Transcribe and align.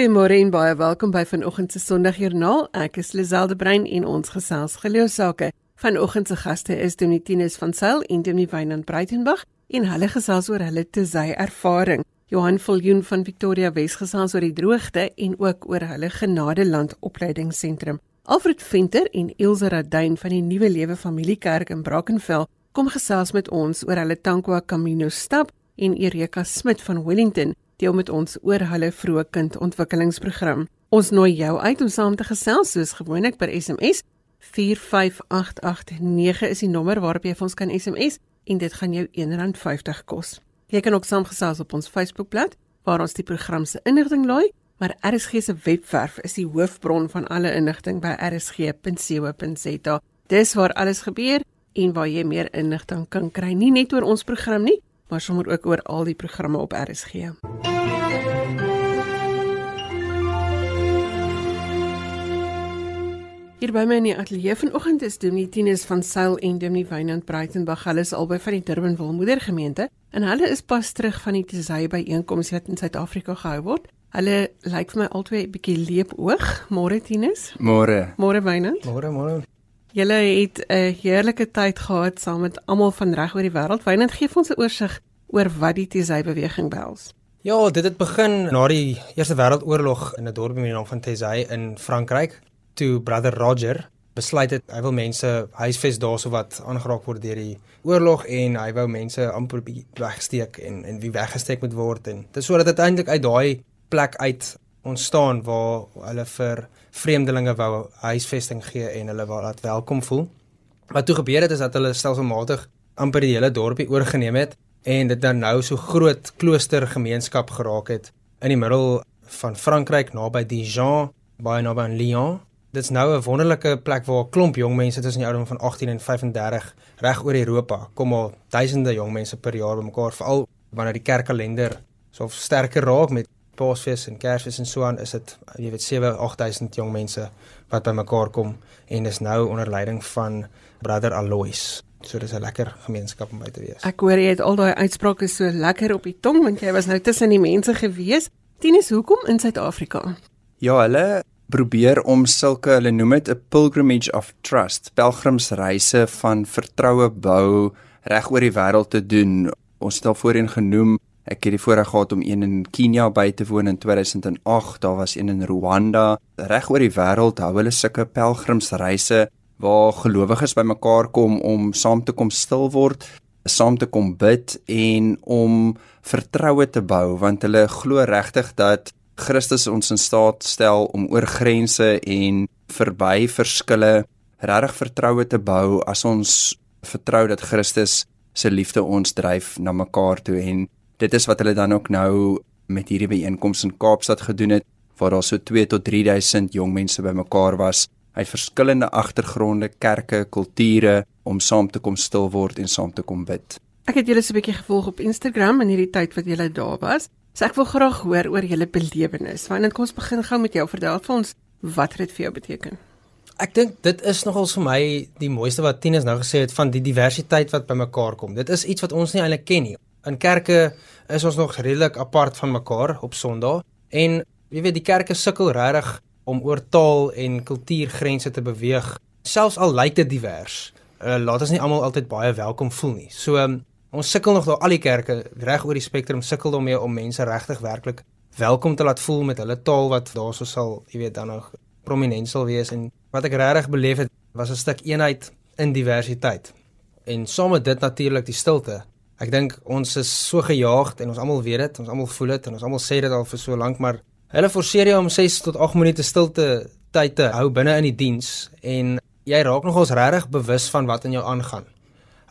Goeiemôre 0.00 0.32
en 0.40 0.48
baie 0.48 0.74
welkom 0.80 1.10
by 1.12 1.26
vanoggend 1.28 1.74
se 1.74 1.78
Sondagjoernaal. 1.78 2.62
Ek 2.72 2.94
is 2.96 3.10
Liselde 3.12 3.52
Brein 3.52 3.82
en 3.84 4.06
ons 4.08 4.30
gesels 4.32 4.78
geloofsake. 4.80 5.50
Vanoggend 5.76 6.30
se 6.30 6.38
gaste 6.40 6.72
is 6.72 6.96
Dominitines 6.96 7.58
van 7.60 7.74
Sail 7.76 8.00
en 8.08 8.22
Dominee 8.24 8.48
Wynand 8.48 8.86
Breitenberg 8.88 9.44
en 9.68 9.84
hulle 9.90 10.08
gesels 10.08 10.48
oor 10.48 10.64
hulle 10.64 10.86
tesy 10.88 11.34
ervaring. 11.36 12.06
Johan 12.32 12.56
Viljoen 12.56 13.04
van 13.04 13.28
Victoria 13.28 13.74
Wes 13.76 13.98
gesels 14.00 14.32
oor 14.32 14.48
die 14.48 14.54
droogte 14.56 15.10
en 15.20 15.36
ook 15.36 15.68
oor 15.68 15.84
hulle 15.92 16.08
Genadeland 16.16 16.96
opleidingsentrum. 17.04 18.00
Alfred 18.24 18.64
Venter 18.64 19.12
en 19.12 19.34
Ilse 19.36 19.68
Raduin 19.68 20.16
van 20.16 20.32
die 20.32 20.40
Nuwe 20.40 20.72
Lewe 20.72 20.96
Familiekerk 20.96 21.76
in 21.76 21.84
Brackenfell 21.84 22.48
kom 22.72 22.88
gesels 22.88 23.36
met 23.36 23.52
ons 23.52 23.84
oor 23.84 24.00
hulle 24.00 24.16
Tankwa 24.16 24.64
Camino 24.64 25.12
stap 25.12 25.52
en 25.76 25.92
Erika 25.92 26.44
Smit 26.44 26.80
van 26.88 27.04
Wellington 27.04 27.52
deel 27.80 27.94
met 27.96 28.08
ons 28.12 28.36
oor 28.46 28.62
hulle 28.70 28.92
vroeë 28.92 29.24
kindontwikkelingsprogram. 29.34 30.68
Ons 30.90 31.10
nooi 31.10 31.32
jou 31.34 31.58
uit 31.58 31.80
om 31.80 31.88
saam 31.88 32.16
te 32.16 32.24
gesels 32.28 32.70
soos 32.76 32.92
gewoonlik 32.98 33.36
per 33.40 33.50
SMS 33.50 34.02
45889 34.40 36.48
is 36.48 36.58
die 36.64 36.68
nommer 36.68 37.00
waarop 37.00 37.24
jy 37.24 37.34
vir 37.36 37.46
ons 37.46 37.58
kan 37.58 37.70
SMS 37.72 38.18
en 38.50 38.58
dit 38.58 38.72
gaan 38.72 38.92
jou 38.96 39.06
R1.50 39.06 40.04
kos. 40.08 40.40
Jy 40.70 40.80
kan 40.84 40.94
ook 40.96 41.04
saamgesels 41.04 41.60
op 41.60 41.72
ons 41.76 41.90
Facebookblad 41.90 42.56
waar 42.88 43.00
ons 43.04 43.14
die 43.14 43.26
program 43.26 43.64
se 43.68 43.80
inligting 43.84 44.24
laai, 44.26 44.50
maar 44.80 44.96
RSG 45.04 45.42
se 45.44 45.54
webwerf 45.64 46.18
is 46.24 46.34
die 46.38 46.48
hoofbron 46.48 47.10
van 47.12 47.28
alle 47.28 47.52
inligting 47.52 48.00
by 48.00 48.16
rsg.co.za. 48.30 50.00
Dis 50.32 50.54
waar 50.54 50.72
alles 50.72 51.04
gebeur 51.06 51.44
en 51.74 51.92
waar 51.92 52.08
jy 52.08 52.24
meer 52.24 52.48
inligting 52.54 53.08
kan 53.08 53.30
kry, 53.30 53.52
nie 53.54 53.72
net 53.74 53.92
oor 53.92 54.08
ons 54.08 54.24
program 54.24 54.64
nie, 54.66 54.80
maar 55.10 55.20
sommer 55.20 55.50
ook 55.50 55.66
oor 55.66 55.82
al 55.84 56.08
die 56.08 56.18
programme 56.18 56.58
op 56.58 56.72
RSG. 56.72 57.69
Hier 63.60 63.74
by 63.76 63.82
my 63.84 63.98
in 64.00 64.06
die 64.06 64.14
ateljee 64.16 64.54
vanoggend 64.56 65.02
is 65.04 65.18
Dominee 65.20 65.50
Tinus 65.52 65.82
van 65.84 66.00
Sail 66.00 66.38
en 66.40 66.54
Dominee 66.58 66.86
Wynand 66.88 67.26
Breitenberg. 67.28 67.82
Hulle 67.84 68.00
is 68.00 68.14
albei 68.16 68.38
van 68.40 68.54
die 68.56 68.62
Durbanville 68.64 69.12
Moedergemeente 69.12 69.90
en 70.16 70.24
hulle 70.24 70.48
is 70.48 70.62
pas 70.64 70.92
terug 70.96 71.18
van 71.20 71.36
die 71.36 71.42
Tesay 71.44 71.84
byeenkoms 71.92 72.54
wat 72.54 72.70
in 72.72 72.80
Suid-Afrika 72.80 73.36
gehou 73.42 73.60
word. 73.66 73.90
Hulle 74.16 74.38
lyk 74.64 74.94
vir 74.94 75.02
my 75.02 75.10
albei 75.12 75.42
'n 75.44 75.52
bietjie 75.52 75.76
leep 75.76 76.16
oog. 76.16 76.46
Môre 76.70 77.02
Tinus? 77.04 77.52
Môre. 77.60 78.14
Môre 78.16 78.40
Wynand? 78.40 78.80
Môre, 78.88 79.12
môre. 79.12 79.44
Julle 79.92 80.20
het 80.40 80.64
'n 80.64 80.96
heerlike 81.02 81.50
tyd 81.52 81.78
gehad 81.78 82.18
saam 82.18 82.40
met 82.40 82.56
almal 82.64 82.92
van 82.92 83.12
reg 83.12 83.34
oor 83.34 83.42
die 83.42 83.52
wêreld. 83.52 83.84
Wynand 83.84 84.12
gee 84.12 84.28
ons 84.34 84.48
'n 84.48 84.56
oorsig 84.56 85.00
oor 85.28 85.50
wat 85.58 85.76
die 85.76 85.86
Tesay 85.86 86.22
beweging 86.22 86.70
behels. 86.70 87.12
Ja, 87.42 87.70
dit 87.70 87.84
het 87.84 87.96
begin 87.96 88.52
na 88.52 88.68
die 88.68 88.98
Eerste 89.16 89.34
Wêreldoorlog 89.34 90.14
in 90.16 90.28
'n 90.28 90.32
dorp 90.32 90.54
met 90.54 90.64
die 90.64 90.72
naam 90.72 90.86
van 90.86 91.00
Tesay 91.00 91.46
in 91.50 91.78
Frankryk, 91.78 92.40
toe 92.80 93.00
brother 93.04 93.36
Roger 93.36 93.84
besluit 94.18 94.56
het 94.56 94.72
hy 94.74 94.80
wil 94.84 94.96
mense 94.96 95.28
huisves 95.60 96.00
daarso 96.02 96.32
wat 96.34 96.58
aangeraak 96.66 97.06
word 97.06 97.22
deur 97.22 97.38
die 97.38 97.58
oorlog 97.86 98.26
en 98.26 98.58
hy 98.60 98.70
wou 98.76 98.88
mense 98.90 99.28
amper 99.30 99.62
wegsteek 100.00 100.58
en 100.66 100.82
en 100.88 100.98
wie 101.04 101.12
weggesteek 101.14 101.62
moet 101.64 101.76
word 101.78 102.10
en 102.12 102.24
dit 102.26 102.42
is 102.42 102.50
sodat 102.50 102.72
dit 102.72 102.78
uiteindelik 102.78 103.12
uit 103.14 103.22
daai 103.28 103.62
plek 103.90 104.16
uit 104.18 104.54
ontstaan 104.82 105.42
waar 105.44 105.86
hulle 106.06 106.24
vir 106.24 106.66
vreemdelinge 106.90 107.54
wou 107.58 107.88
huisvesting 108.02 108.62
gee 108.64 108.88
en 109.00 109.12
hulle 109.12 109.26
wou 109.28 109.40
laat 109.42 109.60
welkom 109.64 110.02
voel. 110.02 110.26
Wat 110.90 111.06
toe 111.06 111.18
gebeur 111.20 111.44
het 111.44 111.54
is 111.54 111.62
dat 111.62 111.76
hulle 111.76 111.92
stelselmatig 111.94 112.66
amper 113.00 113.24
die 113.24 113.34
hele 113.34 113.50
dorpie 113.50 113.88
oorgeneem 113.90 114.38
het 114.40 114.56
en 114.88 115.12
dit 115.12 115.20
dan 115.20 115.42
nou 115.44 115.60
so 115.62 115.76
groot 115.76 116.32
kloostergemeenskap 116.40 117.50
geraak 117.58 117.92
het 117.92 118.12
in 118.40 118.54
die 118.54 118.60
middel 118.60 119.02
van 119.40 119.56
Frankryk 119.56 120.14
naby 120.16 120.46
Dijon, 120.48 121.10
baie 121.38 121.62
naby 121.62 121.84
aan 121.84 121.98
Lyon. 122.00 122.40
Dit 122.70 122.82
is 122.82 122.90
nou 122.90 123.16
'n 123.16 123.22
wonderlike 123.22 123.80
plek 123.82 124.04
waar 124.04 124.24
'n 124.24 124.30
klomp 124.30 124.56
jong 124.56 124.76
mense 124.76 125.00
tussen 125.00 125.20
die 125.20 125.28
ouderdom 125.28 125.56
van 125.56 125.68
18 125.68 125.88
en 125.88 126.00
35 126.00 126.74
reg 126.96 127.24
oor 127.24 127.34
Europa 127.34 127.88
kom 127.94 128.12
al 128.12 128.34
duisende 128.48 128.92
jong 128.94 129.12
mense 129.12 129.36
per 129.36 129.56
jaar 129.56 129.76
bymekaar 129.76 130.12
veral 130.12 130.46
wanneer 130.68 130.92
die 130.92 131.02
kerkkalender 131.02 131.82
so 132.10 132.28
sterker 132.28 132.84
raak 132.84 133.10
met 133.10 133.28
Paasfees 133.54 134.06
en 134.06 134.16
Kersfees 134.16 134.58
en 134.58 134.66
so 134.66 134.84
aan 134.84 134.98
is 134.98 135.10
dit 135.10 135.38
jy 135.56 135.70
weet 135.70 135.82
7 135.82 136.18
8000 136.18 136.74
jong 136.74 136.92
mense 136.92 137.30
wat 137.68 137.82
bymekaar 137.82 138.30
kom 138.30 138.56
en 138.86 139.02
dis 139.02 139.18
nou 139.18 139.48
onder 139.48 139.70
leiding 139.70 140.04
van 140.04 140.46
Brother 140.80 141.14
Alois. 141.14 141.82
So 142.02 142.18
dis 142.18 142.32
'n 142.32 142.40
lekker 142.40 142.74
gemeenskap 142.86 143.32
om 143.32 143.38
by 143.38 143.50
te 143.50 143.60
wees. 143.60 143.82
Ek 143.82 144.00
hoor 144.00 144.18
jy 144.18 144.28
het 144.28 144.40
al 144.40 144.56
daai 144.56 144.74
uitsprake 144.74 145.26
so 145.28 145.44
lekker 145.44 145.94
op 145.94 146.02
die 146.02 146.16
tong 146.20 146.42
want 146.42 146.60
jy 146.60 146.72
was 146.72 146.86
nou 146.86 147.00
tussen 147.00 147.28
die 147.28 147.40
mense 147.40 147.74
gewees. 147.74 148.28
Tinus, 148.58 148.90
hoekom 148.90 149.26
in 149.26 149.38
Suid-Afrika? 149.38 150.16
Ja, 150.58 150.80
hulle 150.80 151.22
probeer 151.50 152.02
om 152.02 152.26
sulke 152.26 152.76
hulle 152.78 152.92
noem 152.94 153.18
dit 153.18 153.28
'n 153.28 153.40
pilgrimage 153.50 154.12
of 154.12 154.32
trust, 154.42 154.90
pelgrimsreise 154.94 156.06
van 156.06 156.46
vertroue 156.46 157.10
bou 157.10 157.72
reg 158.02 158.30
oor 158.30 158.40
die 158.40 158.52
wêreld 158.52 158.90
te 158.90 159.06
doen. 159.06 159.50
Ons 159.78 159.96
het 159.96 160.06
al 160.06 160.14
voorheen 160.14 160.48
genoem 160.48 160.98
Ek 161.30 161.44
het 161.44 161.54
die 161.54 161.60
voorreg 161.62 161.88
gehad 161.88 162.12
om 162.12 162.22
een 162.26 162.42
in 162.42 162.54
Kenia 162.74 163.10
by 163.10 163.30
te 163.30 163.44
woon 163.46 163.68
in 163.68 163.78
2008. 163.78 164.80
Daar 164.80 164.96
was 164.96 165.14
een 165.14 165.28
in 165.28 165.44
Rwanda. 165.46 166.18
Reg 166.34 166.70
oor 166.70 166.82
die 166.82 166.90
wêreld 166.90 167.38
hou 167.38 167.52
hulle 167.54 167.70
sulke 167.70 168.04
pelgrimsreise 168.04 169.28
waar 169.60 169.92
gelowiges 169.92 170.56
bymekaar 170.56 171.10
kom 171.12 171.38
om 171.40 171.72
saam 171.76 172.00
te 172.04 172.12
kom 172.16 172.30
stil 172.32 172.70
word, 172.72 173.04
saam 173.44 173.76
te 173.78 173.86
kom 173.86 174.14
bid 174.16 174.56
en 174.66 175.12
om 175.22 175.76
vertroue 176.02 176.66
te 176.66 176.80
bou 176.80 177.18
want 177.20 177.44
hulle 177.44 177.66
glo 177.68 178.04
regtig 178.08 178.54
dat 178.56 178.94
Christus 179.20 179.66
ons 179.70 179.92
in 179.92 180.00
staat 180.00 180.44
stel 180.46 180.88
om 180.96 181.06
oor 181.12 181.26
grense 181.28 181.98
en 182.00 182.46
verby 182.72 183.28
verskille 183.28 183.92
regtig 184.40 184.74
vertroue 184.78 185.26
te 185.28 185.38
bou 185.38 185.80
as 185.90 186.04
ons 186.08 186.54
vertrou 186.86 187.26
dat 187.28 187.44
Christus 187.44 188.04
se 188.32 188.50
liefde 188.50 188.82
ons 188.82 189.12
dryf 189.12 189.58
na 189.58 189.72
mekaar 189.76 190.22
toe 190.24 190.38
en 190.40 190.66
dit 191.00 191.14
is 191.14 191.26
wat 191.28 191.42
hulle 191.42 191.54
dan 191.58 191.76
ook 191.76 191.90
nou 191.92 192.40
met 192.70 192.88
hierdie 192.88 193.10
byeenkoms 193.10 193.64
in 193.66 193.76
Kaapstad 193.76 194.22
gedoen 194.28 194.56
het 194.58 194.66
waar 195.00 195.16
daar 195.16 195.24
so 195.24 195.38
2 195.38 195.66
tot 195.66 195.84
3000 195.84 196.54
jong 196.54 196.72
mense 196.72 197.02
bymekaar 197.02 197.56
was 197.56 197.88
uit 198.12 198.28
verskillende 198.28 198.90
agtergronde, 198.90 199.70
kerke, 199.78 200.24
kulture 200.30 201.04
om 201.22 201.40
saam 201.40 201.70
te 201.70 201.78
kom 201.78 201.96
stil 201.96 202.28
word 202.30 202.58
en 202.58 202.68
saam 202.68 202.92
te 202.92 203.02
kom 203.06 203.24
bid. 203.24 203.58
Ek 203.88 204.00
het 204.00 204.06
julle 204.06 204.22
so 204.22 204.32
'n 204.32 204.38
bietjie 204.40 204.54
gevolg 204.54 204.86
op 204.86 205.00
Instagram 205.00 205.60
in 205.62 205.68
hierdie 205.68 205.90
tyd 205.90 206.14
wat 206.14 206.26
julle 206.26 206.48
daar 206.52 206.78
was. 206.78 207.08
So 207.34 207.46
ek 207.46 207.56
wil 207.56 207.68
graag 207.68 208.02
hoor 208.04 208.28
oor 208.34 208.44
julle 208.46 208.66
belewenis. 208.66 209.46
Want 209.50 209.64
dan 209.64 209.74
kom 209.74 209.86
ons 209.86 209.96
begin 209.96 210.24
gou 210.26 210.38
met 210.42 210.56
jou. 210.56 210.66
Vertel 210.68 211.02
vir 211.06 211.16
ons 211.16 211.34
wat 211.76 211.96
dit 212.00 212.12
vir 212.16 212.26
jou 212.26 212.32
beteken. 212.40 212.78
Ek 213.40 213.54
dink 213.56 213.78
dit 213.86 214.02
is 214.04 214.24
nogal 214.26 214.48
vir 214.50 214.64
my 214.66 214.80
die 215.22 215.30
mooiste 215.32 215.64
wat 215.64 215.80
Tinus 215.80 216.04
nou 216.04 216.18
gesê 216.20 216.42
het 216.44 216.52
van 216.52 216.72
die 216.74 216.82
diversiteit 216.84 217.52
wat 217.54 217.68
bymekaar 217.70 218.18
kom. 218.20 218.34
Dit 218.36 218.52
is 218.52 218.66
iets 218.68 218.84
wat 218.84 218.92
ons 218.92 219.14
nie 219.14 219.22
eintlik 219.22 219.46
ken 219.48 219.64
nie. 219.64 219.78
In 220.08 220.18
kerke 220.20 220.74
is 221.08 221.24
ons 221.28 221.38
nog 221.40 221.56
redelik 221.56 221.96
apart 222.00 222.36
van 222.40 222.52
mekaar 222.52 222.98
op 223.04 223.16
Sondag 223.16 223.62
en 223.88 224.20
jy 224.50 224.64
weet 224.64 224.76
die 224.76 224.84
kerke 224.84 225.16
sukkel 225.16 225.52
regtig 225.56 226.00
om 226.28 226.42
oor 226.44 226.60
taal 226.60 227.10
en 227.16 227.40
kultuurgrense 227.44 228.32
te 228.32 228.44
beweeg. 228.44 228.92
Selfs 229.24 229.58
al 229.60 229.72
lyk 229.76 229.96
dit 230.00 230.08
divers, 230.08 230.72
uh, 231.00 231.16
laat 231.20 231.44
ons 231.44 231.52
nie 231.52 231.60
almal 231.60 231.84
altyd 231.88 232.08
baie 232.08 232.32
welkom 232.36 232.70
voel 232.72 232.94
nie. 232.98 233.10
So 233.12 233.40
um, 233.40 233.60
ons 233.90 234.10
sukkel 234.10 234.32
nog 234.32 234.44
daar 234.46 234.58
al 234.58 234.68
die 234.68 234.82
kerke 234.82 235.24
reg 235.36 235.64
oor 235.66 235.74
die 235.74 235.82
spektrum 235.82 236.22
sukkel 236.22 236.50
daarmee 236.54 236.78
om 236.80 236.92
mense 236.94 237.24
regtig 237.26 237.58
werklik 237.58 238.04
welkom 238.38 238.76
te 238.76 238.84
laat 238.84 239.00
voel 239.00 239.22
met 239.22 239.38
hulle 239.42 239.56
taal 239.62 239.88
wat 239.90 240.12
daarso 240.14 240.46
sal, 240.46 240.76
jy 240.92 241.00
weet, 241.04 241.14
dan 241.14 241.32
nog 241.32 241.50
prominent 241.84 242.28
sal 242.28 242.46
wees. 242.46 242.70
En 242.70 242.88
wat 243.10 243.26
ek 243.26 243.34
regtig 243.40 243.70
beleef 243.72 244.04
het 244.04 244.12
was 244.32 244.50
'n 244.50 244.56
stuk 244.56 244.84
eenheid 244.86 245.32
in 245.56 245.72
diversiteit. 245.72 246.52
En 247.04 247.26
saam 247.26 247.50
met 247.50 247.64
dit 247.64 247.80
natuurlik 247.80 248.26
die 248.26 248.34
stilte. 248.34 248.84
Ek 249.18 249.30
dink 249.30 249.58
ons 249.64 249.96
is 249.96 250.28
so 250.28 250.42
gejaagd 250.42 251.00
en 251.00 251.08
ons 251.08 251.18
almal 251.18 251.42
weet 251.42 251.58
dit, 251.58 251.78
ons 251.78 251.88
almal 251.88 252.06
voel 252.06 252.28
dit 252.28 252.46
en 252.46 252.52
ons 252.52 252.62
almal 252.62 252.78
sê 252.78 253.00
dit 253.00 253.10
al 253.10 253.24
vir 253.24 253.38
so 253.38 253.56
lank, 253.56 253.78
maar 253.78 254.00
hulle 254.28 254.48
forceer 254.48 254.86
jou 254.86 254.98
om 254.98 255.08
6 255.08 255.40
tot 255.40 255.56
8 255.56 255.74
minute 255.74 256.02
stilte 256.02 256.70
tyd 256.90 257.14
te 257.14 257.22
hou 257.22 257.50
binne 257.50 257.76
in 257.76 257.82
die 257.82 257.94
diens. 257.94 258.50
En 258.62 258.98
jy 259.24 259.42
raak 259.42 259.64
nogals 259.64 259.90
regtig 259.90 260.28
bewus 260.28 260.70
van 260.70 260.86
wat 260.86 261.04
in 261.04 261.12
jou 261.12 261.24
aangaan 261.24 261.64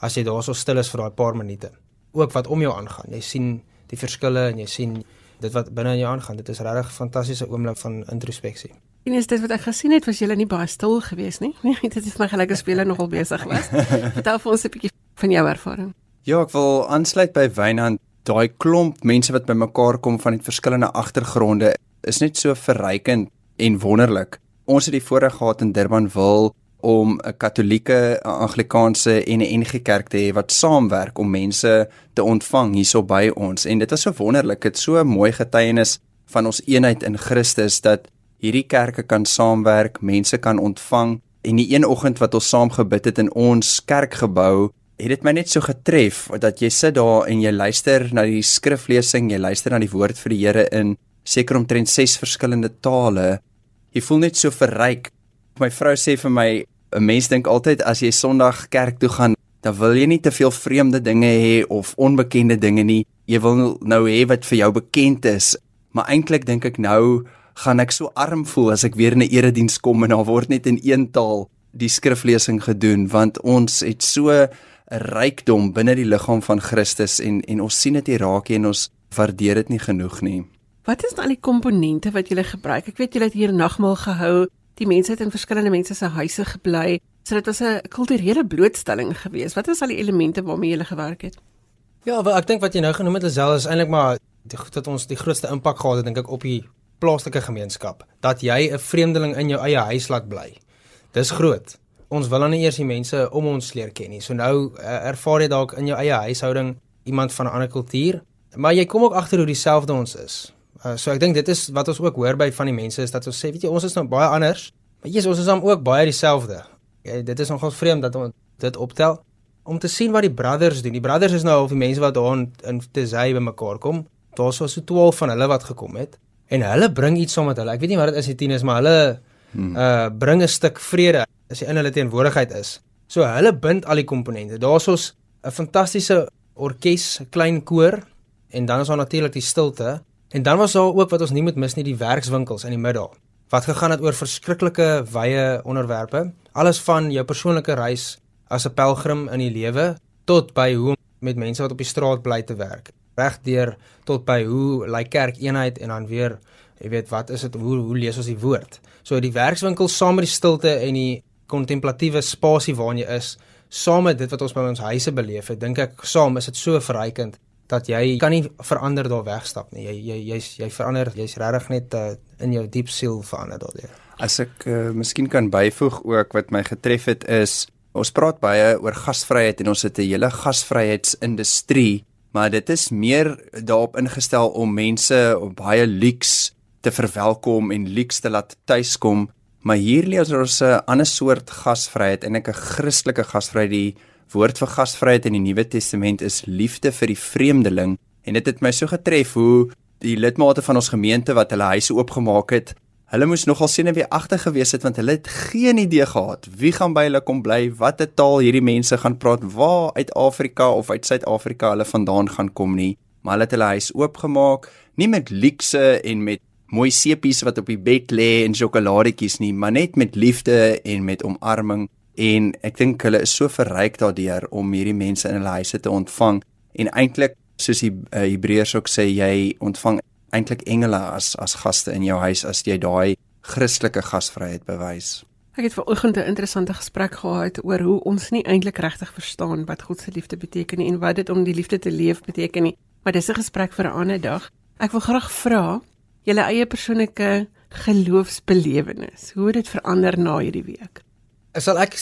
as 0.02 0.18
jy 0.18 0.24
daarso 0.24 0.54
stil 0.54 0.78
is 0.78 0.90
vir 0.90 1.04
daai 1.04 1.16
paar 1.16 1.36
minute. 1.36 1.72
Ook 2.12 2.34
wat 2.34 2.48
om 2.48 2.62
jou 2.62 2.74
aangaan. 2.74 3.12
Jy 3.12 3.22
sien 3.22 3.62
die 3.90 3.98
verskille 3.98 4.50
en 4.52 4.60
jy 4.60 4.68
sien 4.70 5.00
dit 5.40 5.54
wat 5.56 5.72
binne 5.76 5.96
in 5.96 6.04
jou 6.04 6.12
aangaan. 6.12 6.38
Dit 6.38 6.50
is 6.50 6.60
regtig 6.60 6.88
'n 6.88 6.98
fantastiese 7.02 7.50
oomblik 7.50 7.78
van 7.78 8.04
introspeksie. 8.12 8.72
En 9.04 9.14
is 9.14 9.28
dit 9.28 9.40
wat 9.42 9.52
ek 9.52 9.62
gesien 9.62 9.92
het, 9.92 10.06
was 10.06 10.20
jy 10.20 10.28
nie 10.36 10.46
baie 10.46 10.68
stil 10.68 11.00
geweest 11.02 11.40
nie? 11.40 11.56
Nee, 11.64 11.78
dit 11.82 12.06
is 12.06 12.18
my 12.18 12.28
gelyke 12.28 12.56
speler 12.56 12.86
nogal 12.86 13.08
besig 13.08 13.44
was. 13.44 13.68
Vertel 14.18 14.40
vir 14.40 14.52
ons 14.52 14.66
'n 14.66 14.70
bietjie 14.70 14.92
van 15.16 15.32
jou 15.32 15.48
ervaring. 15.48 15.94
Ja, 16.24 16.42
ek 16.42 16.52
wil 16.52 16.88
aansluit 16.90 17.34
by 17.34 17.50
Wynand. 17.50 18.00
Daai 18.24 18.50
klomp 18.58 19.04
mense 19.04 19.32
wat 19.32 19.46
bymekaar 19.46 19.98
kom 19.98 20.20
van 20.20 20.34
die 20.38 20.44
verskillende 20.44 20.92
agtergronde 20.92 21.76
is 22.04 22.20
net 22.20 22.38
so 22.38 22.54
verrykend 22.54 23.30
en 23.58 23.80
wonderlik. 23.80 24.40
Ons 24.66 24.86
het 24.86 24.94
die 24.94 25.04
voorreg 25.04 25.34
gehad 25.40 25.62
in 25.62 25.72
Durbanville 25.72 26.52
om 26.82 27.20
'n 27.20 27.38
Katolieke, 27.38 28.20
'n 28.24 28.28
Anglikaanse 28.28 29.24
en 29.24 29.42
'n 29.42 29.60
NG 29.60 29.82
Kerk 29.82 30.08
te 30.10 30.18
hê 30.18 30.34
wat 30.34 30.52
saamwerk 30.52 31.18
om 31.20 31.30
mense 31.30 31.90
te 32.14 32.24
ontvang 32.24 32.74
hierso 32.74 33.04
by 33.04 33.32
ons 33.36 33.66
en 33.66 33.80
dit 33.80 33.90
was 33.90 34.02
so 34.02 34.14
wonderlik. 34.18 34.62
Dit 34.62 34.78
so 34.78 35.00
'n 35.00 35.08
mooi 35.08 35.32
getuienis 35.32 36.00
van 36.26 36.46
ons 36.46 36.62
eenheid 36.66 37.04
in 37.04 37.18
Christus 37.18 37.82
dat 37.82 38.08
hierdie 38.38 38.68
kerke 38.68 39.04
kan 39.04 39.26
saamwerk, 39.26 40.02
mense 40.02 40.38
kan 40.38 40.60
ontvang 40.60 41.22
en 41.42 41.56
die 41.56 41.76
een 41.76 41.86
oggend 41.86 42.20
wat 42.20 42.34
ons 42.34 42.50
saam 42.50 42.70
gebid 42.70 43.06
het 43.06 43.18
in 43.18 43.34
ons 43.34 43.82
kerkgebou 43.86 44.72
het 45.00 45.14
dit 45.14 45.24
my 45.24 45.32
net 45.32 45.50
so 45.50 45.64
getref 45.64 46.28
dat 46.44 46.60
jy 46.60 46.70
sit 46.74 46.98
daar 46.98 47.28
en 47.32 47.40
jy 47.42 47.52
luister 47.56 48.10
na 48.14 48.26
die 48.28 48.44
skriflesing, 48.44 49.32
jy 49.32 49.40
luister 49.40 49.72
na 49.72 49.80
die 49.80 49.92
woord 49.92 50.20
vir 50.20 50.34
die 50.34 50.40
Here 50.42 50.66
in 50.76 50.98
seker 51.24 51.60
omtrent 51.60 51.90
6 51.90 52.18
verskillende 52.20 52.72
tale. 52.84 53.40
Jy 53.96 54.04
voel 54.06 54.22
net 54.26 54.40
so 54.40 54.52
verryk. 54.52 55.12
My 55.60 55.68
vrou 55.70 55.96
sê 56.00 56.16
vir 56.16 56.32
my 56.32 56.66
'n 56.96 57.06
mens 57.06 57.28
dink 57.28 57.48
altyd 57.48 57.82
as 57.84 58.00
jy 58.00 58.12
Sondag 58.12 58.70
kerk 58.70 59.00
toe 59.00 59.10
gaan, 59.10 59.36
dan 59.62 59.76
wil 59.76 59.94
jy 59.94 60.06
nie 60.08 60.20
te 60.20 60.32
veel 60.32 60.52
vreemde 60.52 61.02
dinge 61.02 61.28
hê 61.28 61.66
of 61.68 61.94
onbekende 61.98 62.58
dinge 62.58 62.84
nie. 62.84 63.06
Jy 63.28 63.40
wil 63.42 63.78
nou 63.82 64.08
hê 64.08 64.26
wat 64.28 64.46
vir 64.46 64.58
jou 64.58 64.72
bekend 64.72 65.26
is. 65.26 65.58
Maar 65.92 66.08
eintlik 66.08 66.46
dink 66.46 66.66
ek 66.66 66.78
nou 66.78 67.26
gaan 67.56 67.80
ek 67.80 67.92
so 67.92 68.12
arm 68.16 68.46
voel 68.46 68.72
as 68.72 68.86
ek 68.86 68.96
weer 68.96 69.12
in 69.12 69.22
'n 69.22 69.30
erediens 69.32 69.78
kom 69.78 70.04
en 70.04 70.10
daar 70.10 70.26
word 70.26 70.50
net 70.50 70.66
in 70.66 70.80
een 70.84 71.12
taal 71.12 71.50
die 71.74 71.90
skriflesing 71.90 72.64
gedoen 72.64 73.08
want 73.08 73.42
ons 73.42 73.82
het 73.82 74.02
so 74.04 74.32
'n 74.32 74.48
rykdom 74.90 75.74
binne 75.74 75.96
die 75.96 76.06
liggaam 76.06 76.42
van 76.42 76.62
Christus 76.62 77.20
en 77.20 77.42
en 77.42 77.62
ons 77.62 77.82
sien 77.82 77.94
dit 77.94 78.08
hier 78.08 78.20
raak 78.20 78.50
en 78.50 78.66
ons 78.66 78.90
waardeer 79.16 79.56
dit 79.56 79.70
nie 79.70 79.80
genoeg 79.80 80.22
nie. 80.22 80.46
Wat 80.86 81.04
is 81.04 81.14
dan 81.14 81.28
die 81.28 81.40
komponente 81.42 82.12
wat 82.12 82.30
julle 82.30 82.44
gebruik? 82.44 82.88
Ek 82.88 82.98
weet 82.98 83.14
julle 83.14 83.26
het 83.26 83.34
hier 83.34 83.54
nagmaal 83.54 83.96
gehou. 83.96 84.48
Die 84.80 84.88
mense 84.88 85.12
het 85.12 85.20
in 85.20 85.32
verskillende 85.32 85.70
mense 85.70 85.94
se 85.94 86.08
huise 86.16 86.46
gebly. 86.46 87.00
So 87.28 87.36
dit 87.36 87.46
was 87.46 87.60
'n 87.60 87.82
kulturele 87.88 88.46
blootstelling 88.46 89.22
geweest. 89.22 89.56
Wat 89.56 89.66
was 89.66 89.82
al 89.82 89.88
die 89.88 89.98
elemente 89.98 90.44
waarmee 90.44 90.70
julle 90.70 90.86
gewerk 90.86 91.22
het? 91.22 91.38
Ja, 92.04 92.24
wel 92.24 92.36
ek 92.36 92.48
dink 92.48 92.62
wat 92.62 92.74
jy 92.74 92.80
nou 92.80 92.94
genoem 92.94 93.14
het 93.14 93.24
is 93.24 93.38
al 93.38 93.56
is 93.56 93.66
eintlik 93.66 93.90
maar 93.90 94.18
die 94.44 94.58
goed 94.58 94.76
wat 94.76 94.88
ons 94.88 95.08
die 95.08 95.18
grootste 95.18 95.48
impak 95.48 95.80
gehad 95.80 95.96
het 95.96 96.06
dink 96.06 96.18
ek 96.18 96.30
op 96.30 96.42
die 96.42 96.64
plaaslike 97.00 97.42
gemeenskap. 97.42 98.06
Dat 98.20 98.42
jy 98.42 98.72
'n 98.72 98.80
vreemdeling 98.80 99.36
in 99.36 99.50
jou 99.50 99.62
eie 99.62 99.78
huis 99.78 100.08
laat 100.08 100.28
bly. 100.28 100.58
Dis 101.12 101.32
groot. 101.32 101.78
Ons 102.08 102.28
wil 102.28 102.40
dan 102.40 102.50
nie 102.50 102.64
eers 102.64 102.76
die 102.76 102.86
mense 102.86 103.30
om 103.32 103.46
ons 103.46 103.74
leer 103.74 103.92
ken 103.92 104.10
nie. 104.10 104.22
So 104.22 104.34
nou 104.34 104.72
uh, 104.78 105.08
ervaar 105.08 105.42
jy 105.42 105.48
dalk 105.48 105.74
in 105.74 105.86
jou 105.86 105.98
eie 105.98 106.14
huishouding 106.14 106.78
iemand 107.04 107.34
van 107.34 107.46
'n 107.46 107.52
ander 107.52 107.68
kultuur, 107.68 108.24
maar 108.56 108.74
jy 108.74 108.86
kom 108.86 109.04
ook 109.04 109.14
agter 109.14 109.38
hoe 109.38 109.46
dieselfde 109.46 109.94
ons 109.94 110.16
is. 110.16 110.54
Uh, 110.80 110.96
so 110.96 111.12
ek 111.12 111.20
dink 111.20 111.36
dit 111.36 111.48
is 111.52 111.68
wat 111.76 111.90
ons 111.92 112.00
ook 112.00 112.16
hoor 112.16 112.38
by 112.40 112.52
van 112.56 112.70
die 112.72 112.76
mense 112.76 113.02
is 113.04 113.12
dat 113.12 113.26
ons 113.28 113.36
sê 113.36 113.52
weet 113.52 113.66
jy 113.68 113.72
ons 113.72 113.84
is 113.84 113.96
nou 113.98 114.06
baie 114.08 114.30
anders, 114.32 114.70
maar 115.02 115.12
Jesus 115.12 115.34
ons 115.34 115.42
is 115.44 115.50
dan 115.50 115.64
ook 115.64 115.84
baie 115.84 116.06
dieselfde. 116.08 116.62
Ja, 117.04 117.20
dit 117.24 117.40
is 117.40 117.52
nogal 117.52 117.72
vreemd 117.72 118.08
dat 118.08 118.16
ons 118.16 118.32
dit 118.60 118.78
optel 118.78 119.20
om 119.70 119.80
te 119.80 119.88
sien 119.92 120.12
wat 120.16 120.26
die 120.26 120.34
brothers 120.34 120.82
doen. 120.82 120.96
Die 120.96 121.04
brothers 121.04 121.36
is 121.36 121.44
nou 121.44 121.56
al 121.62 121.68
die 121.72 121.78
mense 121.78 122.02
wat 122.02 122.16
daar 122.16 122.40
in 122.72 122.82
Tesay 122.96 123.36
bymekaar 123.36 123.78
kom. 123.84 124.06
Daar 124.40 124.54
was 124.56 124.74
so 124.74 124.84
12 124.84 125.20
van 125.22 125.34
hulle 125.36 125.48
wat 125.52 125.68
gekom 125.68 126.00
het 126.00 126.18
en 126.50 126.64
hulle 126.66 126.90
bring 126.92 127.18
iets 127.20 127.36
saam 127.38 127.50
met 127.52 127.60
hulle. 127.62 127.76
Ek 127.76 127.84
weet 127.84 127.94
nie 127.94 128.00
wat 128.00 128.14
dit 128.14 128.22
is 128.22 128.30
die 128.32 128.38
tieners, 128.40 128.64
maar 128.66 128.80
hulle 128.82 129.20
hmm. 129.52 129.76
uh 129.76 130.08
bring 130.10 130.42
'n 130.42 130.48
stuk 130.48 130.80
vrede 130.80 131.26
as 131.52 131.62
jy 131.62 131.70
in 131.70 131.78
hulle 131.78 131.92
teenwoordigheid 131.92 132.56
is. 132.58 132.80
So 133.08 133.26
hulle 133.26 133.54
bind 133.54 133.86
al 133.86 134.02
die 134.02 134.08
komponente. 134.08 134.58
Daar's 134.58 134.88
ons 134.88 135.14
'n 135.44 135.52
fantastiese 135.52 136.28
orkes, 136.56 137.20
'n 137.22 137.30
klein 137.30 137.64
koor 137.64 138.00
en 138.50 138.66
dan 138.66 138.82
is 138.82 138.88
daar 138.88 138.98
natuurlik 138.98 139.34
die 139.34 139.42
stilte. 139.42 140.02
En 140.30 140.44
dan 140.44 140.58
was 140.58 140.72
daar 140.72 140.94
ook 140.94 141.10
wat 141.10 141.22
ons 141.22 141.32
nie 141.34 141.42
moet 141.42 141.58
mis 141.58 141.74
nie, 141.74 141.84
die 141.84 141.98
werkswinkels 141.98 142.64
in 142.64 142.76
die 142.76 142.82
middel. 142.82 143.10
Wat 143.50 143.66
gegaan 143.66 143.96
het 143.96 144.02
oor 144.06 144.14
verskriklike 144.14 144.90
wye 145.10 145.62
onderwerpe, 145.66 146.28
alles 146.54 146.78
van 146.86 147.10
jou 147.12 147.24
persoonlike 147.26 147.74
reis 147.74 148.20
as 148.48 148.68
'n 148.68 148.74
pelgrim 148.74 149.28
in 149.28 149.40
die 149.40 149.50
lewe 149.52 149.98
tot 150.26 150.54
by 150.54 150.74
hoe 150.76 150.96
met 151.20 151.36
mense 151.36 151.62
wat 151.62 151.72
op 151.72 151.78
die 151.78 151.88
straat 151.88 152.22
bly 152.22 152.42
te 152.42 152.56
werk. 152.56 152.92
Regdeur 153.16 153.78
tot 154.04 154.26
by 154.26 154.44
hoe 154.46 154.88
lyk 154.88 155.10
kerk 155.10 155.38
eenheid 155.38 155.78
en 155.78 155.88
dan 155.88 156.08
weer, 156.08 156.40
jy 156.80 156.90
weet, 156.90 157.10
wat 157.10 157.30
is 157.30 157.42
dit 157.42 157.56
hoe 157.56 157.78
hoe 157.78 157.98
lees 157.98 158.18
ons 158.18 158.26
die 158.26 158.40
woord? 158.40 158.80
So 159.04 159.20
die 159.20 159.34
werkswinkel 159.34 159.88
saam 159.88 160.16
met 160.16 160.26
die 160.26 160.34
stilte 160.34 160.76
en 160.76 160.94
die 160.94 161.24
kontemplatiewe 161.48 162.22
spasie 162.22 162.76
waarin 162.76 162.98
jy 162.98 163.16
is, 163.16 163.38
saam 163.70 164.04
met 164.04 164.18
dit 164.18 164.30
wat 164.30 164.42
ons 164.42 164.54
by 164.54 164.62
ons 164.62 164.80
huise 164.80 165.12
beleef 165.12 165.48
het, 165.48 165.60
dink 165.60 165.78
ek 165.78 165.92
saam 166.04 166.38
is 166.38 166.46
dit 166.46 166.56
so 166.56 166.80
verrykend 166.80 167.40
dat 167.70 167.90
jy 167.90 168.18
kan 168.22 168.34
nie 168.34 168.44
verander 168.66 169.10
daar 169.10 169.26
wegstap 169.28 169.72
nie. 169.76 169.86
Jy 169.86 169.96
jy 170.10 170.20
jy's 170.34 170.52
jy 170.60 170.70
verander, 170.74 171.12
jy's 171.16 171.38
regtig 171.38 171.70
net 171.70 171.98
uh, 171.98 172.14
in 172.42 172.54
jou 172.56 172.66
diep 172.68 172.90
siel 172.90 173.22
verander 173.26 173.62
daardeur. 173.62 173.94
As 174.20 174.40
ek 174.44 174.66
uh, 174.68 174.90
miskien 174.96 175.30
kan 175.32 175.52
byvoeg 175.54 176.02
ook 176.04 176.34
wat 176.36 176.52
my 176.52 176.64
getref 176.68 177.08
het 177.12 177.28
is 177.30 177.68
ons 177.98 178.12
praat 178.14 178.40
baie 178.42 178.76
oor 178.78 178.96
gasvryheid 178.96 179.62
en 179.62 179.74
ons 179.74 179.84
het 179.86 180.00
'n 180.00 180.10
hele 180.10 180.30
gasvryheidsindustrie, 180.30 182.06
maar 182.34 182.50
dit 182.50 182.70
is 182.70 182.90
meer 182.90 183.38
daarop 183.54 183.98
ingestel 183.98 184.50
om 184.50 184.74
mense 184.74 185.38
op 185.40 185.56
baie 185.56 185.88
luks 185.88 186.54
te 186.82 186.92
verwelkom 186.92 187.72
en 187.72 187.88
luks 187.88 188.20
te 188.20 188.30
laat 188.30 188.56
tuiskom. 188.66 189.30
Maar 189.62 189.78
hier 189.78 190.06
lees 190.08 190.32
ons 190.32 190.62
'n 190.62 190.82
ander 190.86 191.06
soort 191.06 191.50
gasvryheid 191.50 192.24
en 192.24 192.36
'n 192.36 192.54
Christelike 192.54 193.24
gasvryheid 193.24 193.72
die 193.72 193.96
woord 194.34 194.62
vir 194.62 194.74
gasvryheid 194.76 195.26
in 195.26 195.38
die 195.38 195.46
Nuwe 195.48 195.66
Testament 195.68 196.22
is 196.22 196.44
liefde 196.46 196.92
vir 196.92 197.14
die 197.14 197.20
vreemdeling 197.20 197.98
en 198.24 198.38
dit 198.38 198.46
het 198.46 198.62
my 198.62 198.72
so 198.76 198.88
getref 198.88 199.34
hoe 199.40 199.70
die 200.04 200.16
lidmate 200.16 200.62
van 200.62 200.80
ons 200.80 200.92
gemeente 200.94 201.34
wat 201.36 201.52
hulle 201.52 201.74
huise 201.76 201.96
oopgemaak 201.96 202.54
het 202.56 202.76
Hulle 203.10 203.26
moes 203.26 203.48
nogal 203.50 203.72
senuweeagtig 203.74 204.44
gewees 204.46 204.76
het 204.76 204.84
want 204.86 205.00
hulle 205.02 205.16
het 205.16 205.28
geen 205.50 205.80
idee 205.82 206.06
gehad 206.06 206.46
wie 206.60 206.70
gaan 206.76 206.94
by 206.94 207.08
hulle 207.08 207.24
kom 207.26 207.40
bly, 207.42 207.72
watter 207.80 208.06
taal 208.06 208.38
hierdie 208.46 208.62
mense 208.62 209.00
gaan 209.02 209.16
praat, 209.18 209.42
waar 209.56 209.90
uit 209.96 210.12
Afrika 210.14 210.68
of 210.70 210.92
uit 210.94 211.10
Suid-Afrika 211.10 211.72
hulle 211.74 211.88
vandaan 211.90 212.30
gaan 212.30 212.52
kom 212.54 212.76
nie. 212.78 213.00
Maar 213.26 213.40
hulle 213.40 213.48
het 213.48 213.56
hulle 213.58 213.72
huis 213.74 213.90
oopgemaak, 213.98 214.70
nie 215.02 215.10
met 215.10 215.34
luukse 215.34 215.82
en 216.06 216.22
met 216.28 216.44
mooi 216.70 216.92
sepies 216.94 217.42
wat 217.48 217.58
op 217.58 217.72
die 217.74 217.80
bed 217.82 218.14
lê 218.14 218.44
en 218.44 218.54
sjokoladetjies 218.54 219.40
nie, 219.42 219.56
maar 219.58 219.74
net 219.74 219.98
met 219.98 220.14
liefde 220.14 220.78
en 220.78 221.10
met 221.10 221.26
omarming 221.26 221.88
en 222.20 222.52
ek 222.68 222.78
dink 222.78 223.04
hulle 223.08 223.22
is 223.24 223.32
so 223.32 223.48
verryk 223.48 223.98
daardeur 224.02 224.48
om 224.52 224.74
hierdie 224.76 224.98
mense 224.98 225.28
in 225.30 225.40
hulle 225.40 225.56
huise 225.62 225.80
te 225.80 225.92
ontvang 225.92 226.42
en 226.84 226.92
eintlik 226.92 227.38
soos 227.60 227.84
die 227.84 227.92
uh, 227.92 228.26
Hebreërs 228.26 228.76
ook 228.76 228.92
sê 228.92 229.08
jy 229.08 229.56
ontvang 229.64 230.02
eintlik 230.36 230.66
engele 230.68 231.00
as 231.16 231.34
as 231.40 231.56
gaste 231.64 231.96
in 231.96 232.06
jou 232.08 232.20
huis 232.20 232.46
as 232.46 232.64
jy 232.68 232.78
daai 232.78 233.16
Christelike 233.50 234.04
gasvryheid 234.06 234.66
bewys. 234.68 235.24
Ek 235.58 235.66
het 235.66 235.74
vanoggend 235.74 236.18
'n 236.18 236.28
interessante 236.32 236.74
gesprek 236.74 237.16
gehad 237.24 237.64
oor 237.64 237.80
hoe 237.80 238.00
ons 238.04 238.30
nie 238.30 238.44
eintlik 238.44 238.78
regtig 238.78 239.14
verstaan 239.14 239.66
wat 239.66 239.82
God 239.82 240.02
se 240.02 240.12
liefde 240.12 240.38
beteken 240.38 240.78
nie 240.78 240.88
en 240.88 241.00
wat 241.00 241.16
dit 241.16 241.30
om 241.30 241.44
die 241.44 241.56
liefde 241.56 241.80
te 241.80 241.92
leef 241.92 242.22
beteken 242.22 242.64
nie. 242.64 242.78
Maar 243.04 243.14
dis 243.14 243.30
'n 243.30 243.42
gesprek 243.42 243.74
vir 243.74 243.86
'n 243.86 243.92
ander 244.02 244.22
dag. 244.22 244.50
Ek 244.80 244.92
wil 244.92 245.00
graag 245.00 245.32
vra 245.32 245.82
julle 246.24 246.42
eie 246.42 246.66
persoonlike 246.66 247.48
geloofsbelewenis. 247.70 249.32
Hoe 249.34 249.46
het 249.46 249.54
dit 249.54 249.70
verander 249.70 250.20
na 250.20 250.38
hierdie 250.38 250.64
week? 250.64 251.02
Ek 251.50 251.64
sal 251.66 251.80
ek 251.82 251.96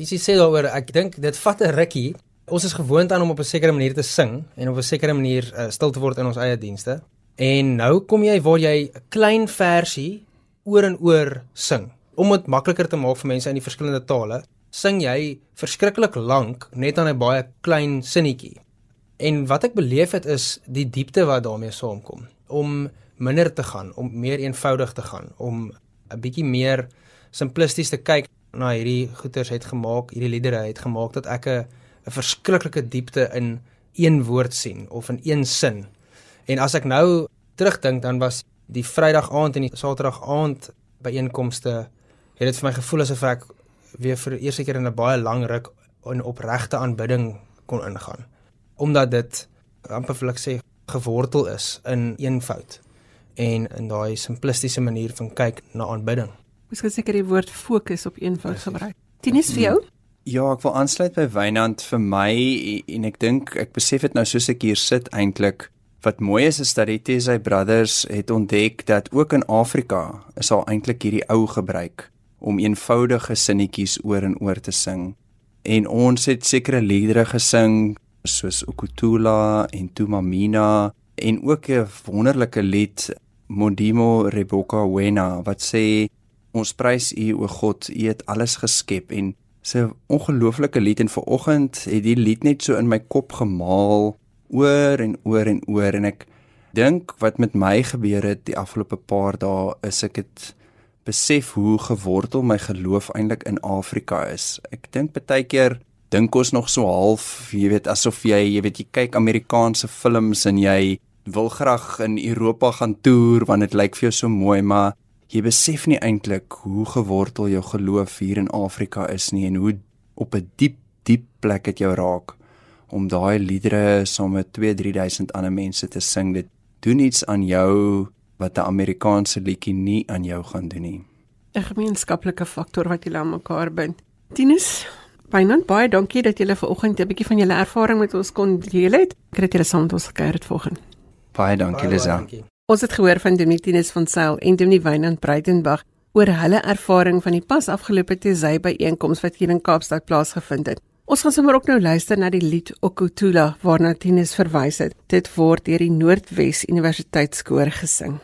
jy 0.00 0.16
sê 0.16 0.32
daaroor 0.38 0.70
ek 0.72 0.92
dink 0.96 1.18
dit 1.20 1.36
vat 1.36 1.60
'n 1.60 1.74
rukkie. 1.76 2.14
Ons 2.48 2.64
is 2.64 2.72
gewoond 2.72 3.12
aan 3.12 3.22
om 3.22 3.30
op 3.30 3.40
'n 3.40 3.44
sekere 3.44 3.72
manier 3.72 3.94
te 3.94 4.02
sing 4.02 4.44
en 4.56 4.68
op 4.68 4.76
'n 4.76 4.82
sekere 4.82 5.12
manier 5.12 5.44
uh, 5.52 5.70
stil 5.70 5.90
te 5.90 6.00
word 6.00 6.18
in 6.18 6.26
ons 6.26 6.36
eie 6.36 6.56
dienste. 6.56 7.02
En 7.36 7.76
nou 7.76 8.00
kom 8.00 8.22
jy 8.24 8.40
waar 8.40 8.58
jy 8.58 8.88
'n 8.88 9.02
klein 9.10 9.48
versie 9.48 10.24
oor 10.64 10.84
en 10.84 10.96
oor 11.00 11.42
sing. 11.52 11.92
Om 12.14 12.30
dit 12.30 12.46
makliker 12.46 12.88
te 12.88 12.96
maak 12.96 13.16
vir 13.16 13.28
mense 13.28 13.48
in 13.48 13.54
die 13.54 13.68
verskillende 13.68 14.04
tale, 14.06 14.42
sing 14.70 15.02
jy 15.02 15.38
verskriklik 15.54 16.16
lank 16.16 16.68
net 16.72 16.98
aan 16.98 17.08
'n 17.08 17.18
baie 17.18 17.44
klein 17.60 18.02
sinnetjie. 18.02 18.56
En 19.18 19.46
wat 19.46 19.64
ek 19.64 19.74
beleef 19.74 20.12
het 20.12 20.26
is 20.26 20.60
die 20.66 20.90
diepte 20.90 21.24
wat 21.26 21.42
daarmee 21.42 21.70
saamkom 21.70 22.26
om 22.48 22.90
minder 23.16 23.52
te 23.52 23.62
gaan, 23.62 23.92
om 23.96 24.10
meer 24.20 24.38
eenvoudig 24.38 24.92
te 24.92 25.02
gaan, 25.02 25.32
om 25.36 25.72
'n 26.10 26.20
bietjie 26.20 26.44
meer 26.44 26.88
simplisties 27.30 27.90
te 27.90 27.96
kyk 27.96 28.26
na 28.56 28.70
hierdie 28.70 29.08
goeters 29.14 29.48
het 29.48 29.64
gemaak, 29.64 30.10
hierdie 30.10 30.30
liedere 30.30 30.64
het 30.66 30.78
gemaak 30.78 31.12
dat 31.12 31.26
ek 31.26 31.46
'n 31.46 31.66
'n 32.06 32.10
verskriklike 32.10 32.88
diepte 32.88 33.30
in 33.32 33.60
een 33.94 34.24
woord 34.24 34.54
sien 34.54 34.90
of 34.90 35.08
in 35.08 35.20
een 35.22 35.44
sin. 35.44 35.86
En 36.44 36.58
as 36.58 36.74
ek 36.74 36.84
nou 36.84 37.26
terugdink 37.54 38.02
dan 38.02 38.18
was 38.18 38.44
die 38.66 38.84
Vrydag 38.84 39.30
aand 39.32 39.56
en 39.56 39.62
die 39.62 39.76
Saterdag 39.76 40.20
aand 40.28 40.70
byeenkomste 41.04 41.88
het 42.34 42.48
dit 42.48 42.56
vir 42.56 42.68
my 42.68 42.74
gevoel 42.74 43.04
asof 43.04 43.22
ek 43.22 43.46
weer 44.02 44.18
vir 44.18 44.36
die 44.36 44.46
eerste 44.46 44.64
keer 44.64 44.76
in 44.76 44.86
'n 44.86 44.94
baie 44.94 45.18
lang 45.20 45.46
ruk 45.46 45.70
in 46.10 46.22
opregte 46.22 46.76
aanbidding 46.76 47.38
kon 47.66 47.84
ingaan. 47.86 48.26
Omdat 48.76 49.10
dit 49.10 49.48
amper 49.88 50.16
wil 50.20 50.30
ek 50.30 50.38
sê 50.38 50.58
gewortel 50.86 51.46
is 51.46 51.80
in 51.84 52.14
eenvoud 52.18 52.80
en 53.34 53.66
in 53.66 53.88
daai 53.88 54.16
simplistiese 54.16 54.80
manier 54.80 55.12
van 55.14 55.32
kyk 55.34 55.62
na 55.72 55.86
aanbidding. 55.86 56.30
Miskien 56.72 56.90
seker 56.90 57.12
die 57.12 57.26
woord 57.26 57.50
fokus 57.50 58.06
op 58.06 58.16
eenvoud 58.22 58.58
gebruik. 58.58 58.96
Tinus 59.20 59.52
vir 59.52 59.62
jou? 59.62 59.76
Ja, 60.24 60.46
ek 60.54 60.62
wil 60.64 60.74
aansluit 60.80 61.14
by 61.18 61.26
Wynand 61.34 61.82
vir 61.84 62.00
my 62.00 62.32
en 62.88 63.04
ek 63.04 63.18
dink 63.20 63.56
ek 63.60 63.74
besef 63.76 64.06
dit 64.06 64.14
nou 64.16 64.24
soos 64.24 64.48
ek 64.48 64.64
hier 64.64 64.80
sit 64.80 65.10
eintlik 65.12 65.68
wat 66.04 66.20
mooi 66.20 66.44
is 66.46 66.60
is 66.60 66.72
dat 66.76 66.88
die 66.88 67.00
Tesay 67.00 67.38
Brothers 67.40 68.04
het 68.12 68.30
ontdek 68.32 68.86
dat 68.88 69.10
ook 69.12 69.32
in 69.36 69.44
Afrika 69.48 70.24
is 70.40 70.50
al 70.52 70.64
eintlik 70.68 71.04
hierdie 71.04 71.24
ou 71.32 71.44
gebruik 71.48 72.08
om 72.44 72.60
eenvoudige 72.60 73.36
sinnetjies 73.36 73.98
oor 74.04 74.24
en 74.24 74.36
oor 74.40 74.60
te 74.60 74.72
sing. 74.72 75.14
En 75.64 75.88
ons 75.88 76.26
het 76.28 76.44
sekere 76.44 76.80
liedere 76.84 77.24
gesing 77.24 77.96
soos 78.24 78.62
Ukutula 78.68 79.66
en 79.72 79.88
Tumamina 79.92 80.92
en 81.16 81.40
ook 81.44 81.68
'n 81.68 81.88
wonderlike 82.04 82.62
lied 82.62 83.12
Modimo 83.48 84.28
Reboka 84.28 84.86
Wena 84.88 85.42
wat 85.42 85.60
sê 85.60 86.08
ons 86.54 86.74
prys 86.76 87.12
U 87.12 87.32
o 87.42 87.48
God, 87.50 87.88
U 87.90 88.06
het 88.08 88.22
alles 88.30 88.58
geskep 88.62 89.12
en 89.12 89.34
sy 89.64 89.86
ongelooflike 90.12 90.80
lied. 90.80 91.00
En 91.04 91.12
vanoggend 91.12 91.84
het 91.88 92.04
die 92.04 92.18
lied 92.18 92.44
net 92.44 92.62
so 92.62 92.78
in 92.78 92.88
my 92.90 93.00
kop 93.00 93.32
gemaal 93.40 94.14
oor 94.54 95.00
en 95.02 95.16
oor 95.24 95.50
en 95.50 95.62
oor. 95.66 95.96
En 95.98 96.08
ek 96.10 96.26
dink 96.76 97.14
wat 97.22 97.40
met 97.42 97.54
my 97.54 97.78
gebeur 97.86 98.26
het 98.26 98.44
die 98.48 98.58
afgelope 98.58 98.98
paar 98.98 99.38
dae 99.40 99.72
is 99.86 100.02
ek 100.06 100.22
het 100.22 100.52
besef 101.04 101.52
hoe 101.58 101.76
gewortel 101.78 102.44
my 102.46 102.56
geloof 102.58 103.10
eintlik 103.14 103.44
in 103.48 103.60
Afrika 103.60 104.24
is. 104.32 104.58
Ek 104.72 104.88
dink 104.92 105.12
baie 105.14 105.44
keer 105.44 105.78
dink 106.14 106.34
ons 106.38 106.52
nog 106.54 106.68
so 106.70 106.86
half, 106.86 107.50
jy 107.52 107.68
weet, 107.72 107.88
asof 107.90 108.22
jy, 108.28 108.38
jy 108.54 108.60
weet, 108.62 108.78
jy 108.78 108.86
kyk 108.94 109.16
Amerikaanse 109.18 109.88
films 109.90 110.44
en 110.46 110.60
jy 110.62 110.96
wil 111.34 111.48
graag 111.50 111.98
in 112.04 112.18
Europa 112.20 112.70
gaan 112.78 112.94
toer 113.02 113.46
want 113.48 113.64
dit 113.64 113.74
lyk 113.74 113.96
vir 113.96 114.08
jou 114.08 114.14
so 114.20 114.30
mooi, 114.30 114.60
maar 114.62 114.94
jy 115.28 115.42
besef 115.42 115.86
nie 115.86 115.98
eintlik 115.98 116.52
hoe 116.64 116.86
gewortel 116.86 117.48
jou 117.48 117.62
geloof 117.62 118.18
hier 118.18 118.38
in 118.38 118.50
Afrika 118.50 119.06
is 119.08 119.32
nie 119.32 119.46
en 119.46 119.54
hoe 119.54 119.76
op 120.14 120.34
'n 120.34 120.50
diep, 120.56 120.76
diep 121.02 121.24
plek 121.40 121.64
dit 121.64 121.78
jou 121.78 121.94
raak 121.94 122.36
om 122.88 123.08
daai 123.08 123.38
liedere 123.38 124.04
saam 124.04 124.32
met 124.32 124.52
2-3000 124.52 125.32
ander 125.32 125.52
mense 125.52 125.88
te 125.88 126.00
sing. 126.00 126.34
Dit 126.34 126.46
doen 126.80 126.98
iets 126.98 127.24
aan 127.26 127.46
jou 127.46 128.06
wat 128.38 128.58
'n 128.58 128.66
Amerikaanse 128.66 129.40
liedjie 129.40 129.74
nie 129.74 130.04
aan 130.06 130.24
jou 130.24 130.42
gaan 130.44 130.68
doen 130.68 130.82
nie. 130.82 131.04
'n 131.54 131.62
Gemeenskaplike 131.62 132.46
faktor 132.46 132.88
wat 132.88 133.04
julle 133.04 133.18
aan 133.18 133.30
mekaar 133.30 133.72
bind. 133.72 134.02
Tinus, 134.32 134.86
Wynand, 135.30 135.66
baie 135.66 135.88
dankie 135.88 136.22
dat 136.22 136.38
julle 136.38 136.56
vanoggend 136.56 137.00
'n 137.00 137.06
bietjie 137.06 137.26
van 137.26 137.38
julle 137.38 137.54
ervaring 137.54 137.98
met 137.98 138.14
ons 138.14 138.32
kon 138.32 138.58
deel 138.58 138.92
het. 138.92 139.14
Ek 139.32 139.40
het 139.40 139.52
julle 139.52 139.64
saam 139.64 139.82
met 139.82 139.92
ons 139.92 140.06
gekuier 140.06 140.32
het 140.32 140.44
vanoggend. 140.44 140.78
Baie 141.32 141.56
dankie, 141.56 141.88
Lisa. 141.88 142.24
Ons 142.64 142.80
het 142.80 142.94
gehoor 142.96 143.18
van 143.20 143.34
Domitinus 143.36 143.90
van 143.92 144.06
Sail 144.08 144.38
en 144.40 144.54
Dominie 144.56 144.80
Wynand 144.80 145.18
Breitenberg 145.20 145.82
oor 146.16 146.30
hulle 146.32 146.62
ervaring 146.64 147.18
van 147.20 147.36
die 147.36 147.44
pas 147.44 147.68
afgelope 147.68 148.16
Tesay 148.16 148.56
byeenkoms 148.56 149.20
wat 149.20 149.36
hier 149.36 149.52
in 149.52 149.60
Kaapstad 149.60 150.06
plaasgevind 150.08 150.72
het. 150.72 150.80
Ons 151.04 151.26
gaan 151.26 151.36
sommer 151.36 151.58
ook 151.58 151.68
nou 151.68 151.76
luister 151.76 152.16
na 152.16 152.32
die 152.32 152.40
lied 152.40 152.72
Okutula 152.80 153.50
waarna 153.60 153.92
Tinus 153.92 154.32
verwys 154.38 154.80
het. 154.80 154.96
Dit 155.12 155.28
word 155.36 155.68
deur 155.68 155.84
die 155.84 155.92
Noordwes 155.92 156.64
Universiteitskoor 156.64 157.68
gesing. 157.82 158.22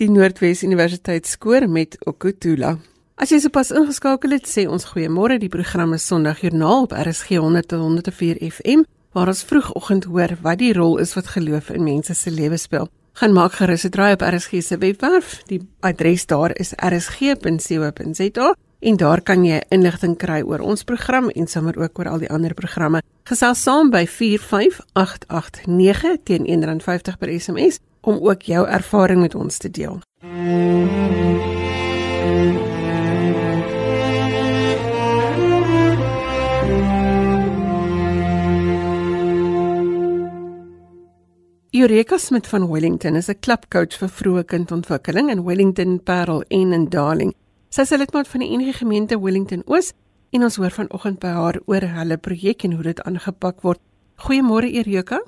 Die 0.00 0.08
Noordwes 0.08 0.62
Universiteit 0.64 1.26
skoor 1.28 1.66
met 1.68 1.98
Okutula. 2.08 2.70
As 3.20 3.34
jy 3.34 3.36
sopas 3.42 3.68
ingeskakel 3.76 4.32
het, 4.32 4.46
sê 4.48 4.62
ons 4.64 4.86
goeiemôre. 4.88 5.36
Die 5.42 5.50
program 5.52 5.92
is 5.92 6.06
Sondagjoernaal 6.08 6.86
op 6.86 6.94
RSG 6.96 7.36
100 7.36 7.68
tot 7.68 7.82
104 7.84 8.40
FM, 8.46 8.86
waar 9.12 9.28
ons 9.28 9.44
vroegoggend 9.44 10.08
hoor 10.08 10.32
wat 10.40 10.56
die 10.62 10.72
rol 10.72 10.96
is 11.04 11.12
wat 11.18 11.28
geloof 11.34 11.68
in 11.74 11.84
mense 11.84 12.16
se 12.16 12.32
lewe 12.32 12.56
speel. 12.56 12.88
Gaan 13.20 13.36
maak 13.36 13.60
gerus 13.60 13.84
'n 13.84 13.92
draai 13.92 14.16
op 14.16 14.24
RSG 14.24 14.62
se 14.62 14.78
webwerf. 14.78 15.42
Die 15.52 15.60
adres 15.80 16.26
daar 16.26 16.56
is 16.56 16.72
rsg.co.za 16.72 18.54
en 18.80 18.96
daar 18.96 19.20
kan 19.20 19.44
jy 19.44 19.60
inligting 19.68 20.16
kry 20.16 20.40
oor 20.40 20.60
ons 20.60 20.84
program 20.84 21.28
en 21.28 21.46
sommer 21.46 21.78
ook 21.78 21.98
oor 21.98 22.08
al 22.08 22.18
die 22.18 22.30
ander 22.30 22.54
programme. 22.54 23.02
Gesels 23.24 23.62
saam 23.62 23.90
by 23.90 24.06
45889 24.06 26.16
teen 26.24 26.46
R1.50 26.46 27.18
per 27.18 27.40
SMS 27.40 27.78
om 28.00 28.18
ook 28.20 28.42
jou 28.42 28.66
ervaring 28.68 29.20
met 29.20 29.34
ons 29.34 29.58
te 29.58 29.70
deel. 29.70 30.00
Eureka 41.70 42.18
Smith 42.18 42.48
van 42.48 42.70
Wellington 42.70 43.16
is 43.16 43.28
'n 43.28 43.38
klapcoach 43.40 43.94
vir 43.98 44.08
vroeë 44.08 44.44
kindontwikkeling 44.44 45.30
in 45.30 45.44
Wellington, 45.44 46.02
Parel 46.02 46.42
en 46.48 46.72
in 46.72 46.88
Darling. 46.88 47.34
Sy 47.68 47.80
is 47.80 47.90
lidmaat 47.90 48.28
van 48.28 48.40
die 48.40 48.50
enige 48.50 48.72
gemeente 48.72 49.20
Wellington 49.20 49.62
Oos 49.66 49.92
en 50.30 50.42
ons 50.42 50.56
hoor 50.56 50.70
vanoggend 50.70 51.20
by 51.20 51.28
haar 51.28 51.60
oor 51.66 51.80
hulle 51.80 52.16
projek 52.16 52.64
en 52.64 52.72
hoe 52.72 52.82
dit 52.82 53.02
aangepak 53.02 53.60
word. 53.62 53.80
Goeiemôre 54.16 54.68
Eureka. 54.74 55.20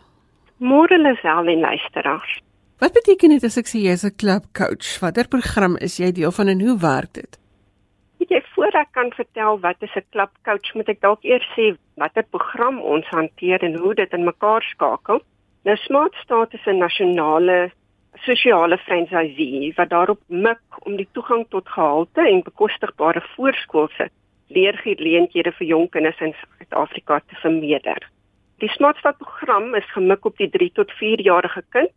Môre 0.58 0.98
Lisel 0.98 1.48
en 1.48 1.60
luisteraars. 1.60 2.40
Wat 2.82 2.92
beteken 2.92 3.30
dit 3.30 3.44
as 3.46 3.54
ek 3.60 3.68
sê 3.70 3.80
jy's 3.86 4.02
'n 4.02 4.16
club 4.18 4.44
coach? 4.58 4.98
Watter 5.02 5.28
program 5.34 5.76
is 5.86 5.98
jy 6.02 6.10
deel 6.12 6.32
van 6.38 6.48
en 6.48 6.60
hoe 6.66 6.74
werk 6.82 7.12
dit? 7.14 7.38
Weet 8.18 8.34
jy 8.34 8.40
voor 8.54 8.74
ek 8.80 8.90
kan 8.98 9.12
vertel 9.14 9.60
wat 9.66 9.78
is 9.86 9.94
'n 9.94 10.10
club 10.10 10.32
coach, 10.42 10.74
moet 10.74 10.88
ek 10.88 11.00
dalk 11.00 11.22
eers 11.22 11.46
sê 11.54 11.76
watter 11.94 12.26
program 12.34 12.80
ons 12.80 13.06
hanteer 13.06 13.62
en 13.62 13.78
hoe 13.78 13.94
dit 13.94 14.12
in 14.12 14.24
mekaar 14.24 14.62
skakel. 14.62 15.22
Nou 15.64 15.76
Smart 15.76 16.14
Start 16.24 16.54
is 16.54 16.66
'n 16.66 16.78
nasionale 16.78 17.70
sosiale 18.26 18.78
franchisee 18.78 19.72
wat 19.76 19.90
daarop 19.90 20.20
mik 20.26 20.66
om 20.86 20.96
die 20.96 21.08
toegang 21.12 21.46
tot 21.50 21.68
gehalte 21.68 22.20
en 22.20 22.42
bekostigbare 22.42 23.22
voorskoolse 23.36 24.10
leergeleenthede 24.48 25.52
vir 25.52 25.66
jong 25.66 25.90
kinders 25.90 26.20
in 26.20 26.34
Suid-Afrika 26.34 27.20
te 27.28 27.34
vermeerder. 27.34 28.10
Die 28.58 28.70
Smart 28.70 28.96
Start 28.96 29.18
program 29.18 29.74
is 29.74 29.92
gemik 29.94 30.24
op 30.24 30.36
die 30.36 30.50
3 30.50 30.72
tot 30.72 30.90
4 30.90 31.20
jarige 31.20 31.62
kind 31.70 31.94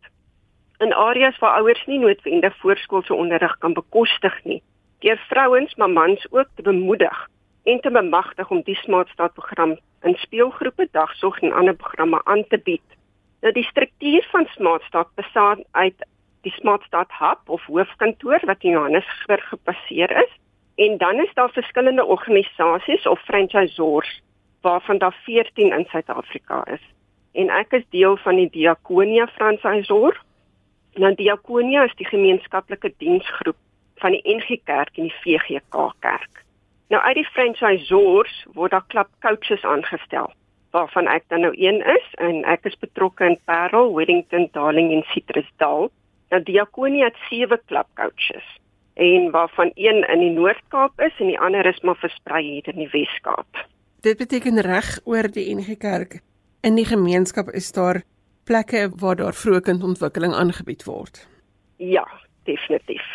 in 0.78 0.94
areas 0.94 1.38
waar 1.38 1.58
ouers 1.60 1.84
nie 1.86 1.98
noodwendig 1.98 2.56
voorskoolse 2.56 3.14
onderrig 3.14 3.58
kan 3.58 3.72
bekostig 3.72 4.44
nie. 4.44 4.62
Deur 5.04 5.18
vrouens, 5.28 5.74
maar 5.74 5.90
mans 5.90 6.26
ook 6.30 6.48
te 6.54 6.62
bemoedig 6.62 7.28
en 7.64 7.80
te 7.80 7.90
bemagtig 7.90 8.50
om 8.50 8.62
die 8.64 8.78
smartstad 8.82 9.32
program 9.34 9.76
in 10.02 10.14
speelgroepe, 10.14 10.88
dagsorg 10.92 11.40
en 11.42 11.52
ander 11.52 11.74
programme 11.74 12.20
aan 12.24 12.44
te 12.48 12.58
bied. 12.58 12.96
Nou 13.40 13.52
die 13.52 13.64
struktuur 13.64 14.26
van 14.30 14.46
smartstad 14.54 15.08
bestaan 15.14 15.64
uit 15.70 16.06
die 16.46 16.52
smartstad 16.52 17.10
hub 17.18 17.50
of 17.50 17.64
hoofkantoor 17.66 18.40
wat 18.46 18.62
in 18.62 18.70
Johannesburg 18.70 19.48
gebaseer 19.48 20.10
is 20.22 20.32
en 20.76 20.98
dan 20.98 21.20
is 21.20 21.34
daar 21.34 21.50
verskillende 21.50 22.04
organisasies 22.04 23.06
of 23.06 23.20
franchisors 23.20 24.22
waarvan 24.60 24.98
daar 24.98 25.16
14 25.24 25.72
in 25.78 25.84
Suid-Afrika 25.84 26.64
is. 26.66 26.82
En 27.32 27.50
ek 27.50 27.72
is 27.72 27.84
deel 27.90 28.16
van 28.16 28.36
die 28.36 28.48
Diakonia 28.50 29.26
franchisor. 29.26 30.16
Nou 30.96 31.12
Diakonia 31.14 31.84
is 31.84 31.94
die 31.98 32.08
gemeenskaplike 32.08 32.92
diensgroep 33.02 33.58
van 34.00 34.14
die 34.16 34.22
NG 34.36 34.60
Kerk 34.64 34.96
en 34.96 35.10
die 35.10 35.18
VGK 35.20 35.90
Kerk. 36.00 36.42
Nou 36.88 37.02
uit 37.02 37.18
die 37.18 37.28
franchisors 37.34 38.34
word 38.56 38.72
daar 38.72 38.86
klap 38.92 39.10
coaches 39.24 39.64
aangestel 39.64 40.32
waarvan 40.76 41.06
ek 41.08 41.24
dan 41.32 41.40
nou 41.40 41.52
een 41.56 41.78
is 41.88 42.06
en 42.20 42.42
ek 42.44 42.66
is 42.68 42.76
betrokke 42.80 43.24
in 43.24 43.38
Parel, 43.48 43.94
Wellington, 43.96 44.48
Darling 44.52 44.90
en 44.92 45.04
Citrusdal. 45.12 45.88
Nou 46.32 46.40
Diakonia 46.44 47.08
het 47.08 47.20
sewe 47.30 47.56
klap 47.64 47.88
coaches 47.96 48.48
en 49.00 49.30
waarvan 49.32 49.72
een 49.74 50.04
in 50.04 50.20
die 50.20 50.32
Noord-Kaap 50.32 51.00
is 51.00 51.16
en 51.20 51.32
die 51.32 51.40
ander 51.40 51.66
is 51.68 51.80
maar 51.80 51.96
versprei 52.00 52.42
hier 52.44 52.68
in 52.72 52.80
die 52.80 52.90
Wes-Kaap. 52.92 53.64
Dit 54.04 54.20
beteken 54.20 54.60
reg 54.64 54.98
oor 55.04 55.28
die 55.32 55.48
NG 55.54 55.76
Kerk 55.80 56.20
in 56.66 56.76
die 56.76 56.86
gemeenskap 56.88 57.52
is 57.54 57.68
daar 57.72 58.02
plekke 58.46 58.88
waar 59.02 59.16
daar 59.18 59.34
vroeë 59.34 59.60
kindontwikkeling 59.68 60.34
aangebied 60.34 60.84
word. 60.86 61.26
Ja, 61.76 62.06
definitief. 62.48 63.06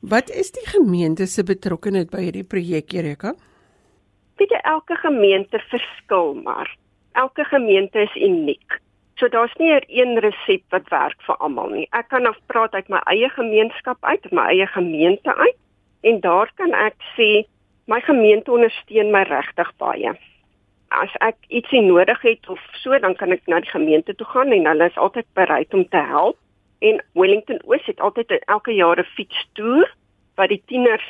Wat 0.00 0.30
is 0.30 0.50
die 0.50 0.66
gemeente 0.66 1.26
se 1.30 1.44
betrokkeheid 1.46 2.10
by 2.10 2.24
hierdie 2.24 2.46
projek, 2.48 2.92
Erika? 2.96 3.34
Jy 4.42 4.58
elke 4.66 4.96
gemeente 4.98 5.60
verskil 5.70 6.34
maar. 6.42 6.70
Elke 7.14 7.44
gemeente 7.44 8.00
is 8.02 8.16
uniek. 8.16 8.80
So 9.20 9.28
daar's 9.28 9.54
nie 9.58 9.70
'n 9.70 9.84
een 9.86 10.18
resep 10.18 10.62
wat 10.70 10.88
werk 10.88 11.20
vir 11.22 11.36
almal 11.36 11.68
nie. 11.68 11.88
Ek 11.92 12.08
kan 12.08 12.26
af 12.26 12.38
praat 12.46 12.72
uit 12.74 12.88
my 12.88 13.00
eie 13.06 13.28
gemeenskap 13.28 13.98
uit, 14.00 14.32
my 14.32 14.46
eie 14.48 14.66
gemeente 14.66 15.36
uit 15.36 15.58
en 16.00 16.20
daar 16.20 16.50
kan 16.54 16.72
ek 16.74 16.96
sê 17.16 17.46
my 17.86 18.00
gemeente 18.00 18.50
ondersteun 18.50 19.10
my 19.10 19.22
regtig 19.22 19.72
baie. 19.76 20.18
As 20.92 21.12
ek 21.24 21.36
ietsie 21.48 21.80
nodig 21.80 22.20
het 22.22 22.48
of 22.52 22.60
so, 22.82 22.98
dan 22.98 23.14
kan 23.16 23.32
ek 23.32 23.46
na 23.48 23.60
die 23.64 23.70
gemeente 23.70 24.14
toe 24.14 24.26
gaan 24.26 24.52
en 24.52 24.66
hulle 24.68 24.88
is 24.90 25.00
altyd 25.00 25.26
bereid 25.34 25.74
om 25.74 25.88
te 25.88 26.02
help. 26.12 26.38
En 26.80 27.00
Wellington 27.14 27.60
Oos 27.64 27.84
het 27.86 28.00
altyd 28.00 28.34
elke 28.46 28.74
jaar 28.74 28.98
'n 29.00 29.12
fietstoer 29.16 29.88
wat 30.36 30.48
die 30.48 30.62
tieners 30.66 31.08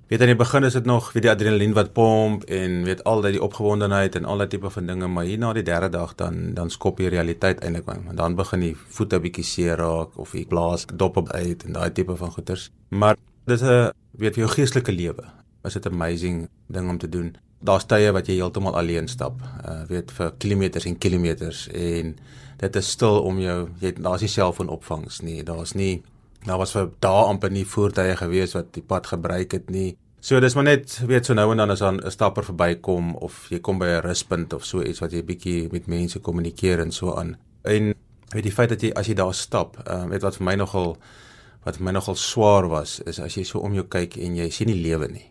Weet 0.09 0.21
aan 0.21 0.27
die 0.27 0.37
begin 0.37 0.65
is 0.65 0.73
dit 0.73 0.85
nog 0.85 1.13
weet 1.13 1.23
die 1.23 1.31
adrenalien 1.31 1.73
wat 1.73 1.93
pomp 1.93 2.45
en 2.45 2.85
weet 2.85 3.05
al 3.05 3.21
daai 3.21 3.39
opgewondenheid 3.39 4.15
en 4.15 4.25
al 4.25 4.37
daai 4.37 4.49
tipe 4.49 4.71
van 4.71 4.87
dinge, 4.87 5.07
maar 5.07 5.25
hier 5.25 5.39
na 5.39 5.53
die 5.53 5.63
derde 5.63 5.89
dag 5.89 6.15
dan 6.15 6.55
dan 6.55 6.71
skop 6.71 6.97
die 6.97 7.09
realiteit 7.09 7.61
eintlik 7.61 7.89
aan. 7.89 8.05
Want 8.05 8.17
dan 8.17 8.35
begin 8.35 8.61
die 8.61 8.77
voete 8.89 9.21
bietjie 9.21 9.45
seer 9.45 9.77
raak 9.77 10.19
of 10.19 10.31
die 10.31 10.47
blaas 10.47 10.87
dop 10.87 11.17
op 11.17 11.29
uit 11.29 11.65
en 11.65 11.73
daai 11.73 11.93
tipe 11.93 12.17
van 12.17 12.31
goeters. 12.31 12.71
Maar 12.89 13.17
dis 13.45 13.63
'n 13.63 13.91
weet 14.11 14.35
vir 14.35 14.45
jou 14.45 14.49
geestelike 14.49 14.93
lewe. 14.93 15.25
Is 15.65 15.73
dit 15.73 15.87
amazing 15.87 16.49
ding 16.67 16.91
om 16.91 16.99
te 16.99 17.09
doen. 17.09 17.37
Daar's 17.61 17.87
tye 17.87 18.13
wat 18.13 18.29
jy 18.29 18.35
heeltemal 18.39 18.77
alleen 18.77 19.09
stap, 19.09 19.41
uh 19.65 19.83
weet 19.89 20.11
vir 20.11 20.35
kilometers 20.39 20.87
en 20.87 20.99
kilometers 20.99 21.69
en 21.69 22.15
dit 22.59 22.77
is 22.77 22.91
stil 22.91 23.23
om 23.23 23.39
jou 23.39 23.69
jy 23.81 23.93
daar's 23.99 24.21
nie 24.21 24.31
selfoonopvangs 24.31 25.23
nie. 25.23 25.43
Daar's 25.43 25.75
nie 25.75 26.03
Daar 26.47 26.59
was 26.59 26.73
vir 26.73 26.91
dae 27.03 27.25
amper 27.27 27.51
nie 27.51 27.65
voertuie 27.67 28.15
gewees 28.17 28.55
wat 28.55 28.71
die 28.77 28.85
pad 28.87 29.09
gebruik 29.11 29.53
het 29.57 29.71
nie. 29.75 29.97
So 30.21 30.41
dis 30.41 30.55
maar 30.55 30.67
net 30.69 30.95
weet 31.07 31.27
so 31.27 31.35
nou 31.35 31.51
en 31.51 31.61
dan 31.63 31.71
as 31.71 31.83
dan 31.83 32.01
'n 32.01 32.11
stapper 32.11 32.45
verbykom 32.45 33.15
of 33.15 33.47
jy 33.51 33.59
kom 33.61 33.79
by 33.79 33.87
'n 33.87 34.03
ruspunt 34.03 34.53
of 34.53 34.65
so 34.65 34.83
iets 34.83 35.01
wat 35.01 35.13
jy 35.13 35.23
bietjie 35.23 35.69
met 35.73 35.87
mense 35.87 36.19
kommunikeer 36.19 36.81
en 36.81 36.93
so 36.93 37.15
aan. 37.15 37.37
En 37.63 37.95
weet 38.31 38.43
die 38.43 38.53
feit 38.53 38.69
dat 38.69 38.81
jy 38.83 38.93
as 38.93 39.07
jy 39.07 39.15
daar 39.15 39.35
stap, 39.35 39.77
ehm 39.87 40.05
uh, 40.05 40.09
weet 40.09 40.23
wat 40.23 40.37
vir 40.37 40.45
my 40.45 40.55
nogal 40.55 40.97
wat 41.65 41.77
vir 41.77 41.85
my 41.85 41.91
nogal 41.91 42.15
swaar 42.15 42.69
was 42.69 43.01
is 43.01 43.21
as 43.21 43.35
jy 43.35 43.43
so 43.45 43.59
om 43.59 43.75
jou 43.75 43.85
kyk 43.85 44.17
en 44.17 44.37
jy 44.37 44.51
sien 44.51 44.67
nie 44.67 44.83
lewe 44.83 45.09
nie. 45.09 45.31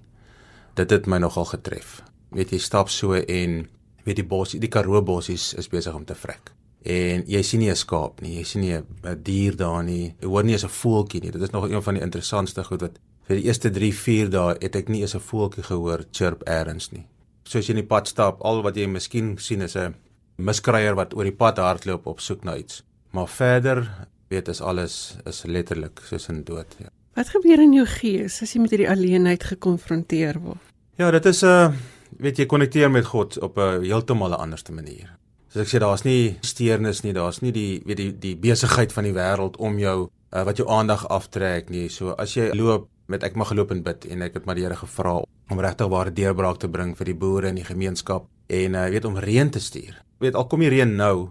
Dit 0.73 0.89
het 0.89 1.07
my 1.07 1.17
nogal 1.17 1.45
getref. 1.45 2.01
Weet 2.29 2.51
jy 2.51 2.57
stap 2.59 2.89
so 2.89 3.13
en 3.13 3.67
weet 4.03 4.15
die 4.15 4.27
bos, 4.27 4.51
die 4.51 4.69
Karoo 4.69 5.01
bossies 5.01 5.53
is 5.53 5.67
besig 5.67 5.95
om 5.95 6.05
te 6.05 6.15
vrek 6.15 6.53
en 6.87 7.23
jy 7.27 7.41
sien 7.43 7.59
nie 7.59 7.69
'n 7.69 7.75
skaap 7.75 8.21
nie, 8.21 8.37
jy 8.37 8.43
sien 8.43 8.61
nie 8.61 8.73
'n 8.73 9.23
dier 9.23 9.55
daar 9.55 9.83
nie. 9.83 10.15
Jy 10.21 10.27
hoor 10.27 10.43
nie 10.43 10.53
eens 10.53 10.63
'n 10.63 10.69
voeltjie 10.69 11.21
nie. 11.21 11.31
Dit 11.31 11.41
is 11.41 11.51
nog 11.51 11.69
een 11.69 11.83
van 11.83 11.93
die 11.93 12.03
interessantste 12.03 12.63
goed 12.63 12.81
wat 12.81 12.99
vir 13.27 13.35
die 13.35 13.45
eerste 13.45 13.69
3, 13.69 13.93
4 13.93 14.29
dae 14.29 14.55
het 14.59 14.75
ek 14.75 14.89
nie 14.89 15.01
eens 15.01 15.15
'n 15.15 15.19
voeltjie 15.19 15.63
gehoor 15.63 16.05
chirp 16.11 16.47
eers 16.47 16.91
nie. 16.91 17.05
Soos 17.43 17.67
jy 17.67 17.75
in 17.75 17.81
die 17.81 17.87
pad 17.87 18.07
stap, 18.07 18.41
al 18.41 18.61
wat 18.61 18.75
jy 18.75 18.87
miskien 18.87 19.37
sien 19.37 19.61
is 19.61 19.75
'n 19.75 19.95
miskryer 20.37 20.95
wat 20.95 21.13
oor 21.13 21.23
die 21.23 21.31
pad 21.35 21.57
hardloop 21.57 22.07
op 22.07 22.19
soek 22.19 22.43
na 22.43 22.55
iets. 22.55 22.83
Maar 23.11 23.27
verder 23.27 24.07
weet 24.29 24.47
is 24.47 24.61
alles 24.61 25.17
is 25.25 25.43
letterlik 25.45 25.99
soos 26.05 26.29
in 26.29 26.43
dood. 26.43 26.75
Ja. 26.79 26.89
Wat 27.15 27.29
gebeur 27.29 27.59
in 27.59 27.73
jou 27.73 27.85
gees 27.85 28.41
as 28.41 28.53
jy 28.53 28.61
met 28.61 28.69
hierdie 28.69 28.89
alleenheid 28.89 29.43
gekonfronteer 29.43 30.39
word? 30.39 30.61
Ja, 30.95 31.11
dit 31.11 31.25
is 31.25 31.41
'n 31.41 31.45
uh, 31.45 31.73
weet 32.09 32.37
jy 32.37 32.45
konnekteer 32.45 32.91
met 32.91 33.05
God 33.05 33.39
op 33.39 33.57
'n 33.57 33.83
heeltemal 33.83 34.29
'n 34.29 34.41
anderste 34.41 34.71
manier. 34.71 35.17
Soos 35.47 35.61
ek 35.61 35.67
sê 35.67 35.79
daar's 35.79 36.03
nie 36.03 36.37
steurnis 36.41 37.03
nie, 37.03 37.13
daar's 37.13 37.41
nie 37.41 37.51
die 37.51 37.81
weet 37.85 37.97
die 37.97 38.11
die 38.19 38.35
besigheid 38.35 38.93
van 38.93 39.03
die 39.03 39.13
wêreld 39.13 39.57
om 39.57 39.79
jou 39.79 40.09
uh, 40.33 40.43
wat 40.43 40.57
jou 40.57 40.67
aandag 40.69 41.07
aftrek 41.07 41.69
nie. 41.69 41.89
So 41.89 42.11
as 42.17 42.33
jy 42.33 42.51
loop 42.53 42.87
met 43.07 43.23
ek 43.23 43.35
mag 43.35 43.47
geloop 43.47 43.71
en 43.71 43.83
bid 43.83 44.05
en 44.11 44.21
ek 44.21 44.33
het 44.33 44.45
maar 44.45 44.55
die 44.55 44.63
Here 44.63 44.75
gevra 44.75 45.21
om 45.49 45.59
regtig 45.63 45.87
ware 45.87 46.11
deurbraak 46.11 46.59
te 46.59 46.67
bring 46.67 46.95
vir 46.97 47.05
die 47.05 47.15
boere 47.15 47.47
in 47.47 47.55
die 47.55 47.67
gemeenskap 47.67 48.27
en 48.47 48.75
uh, 48.75 48.89
weet 48.91 49.05
om 49.05 49.17
reën 49.17 49.49
te 49.49 49.59
stuur. 49.59 50.01
Weet 50.19 50.35
al 50.35 50.47
kom 50.47 50.59
die 50.59 50.69
reën 50.69 50.95
nou, 50.95 51.29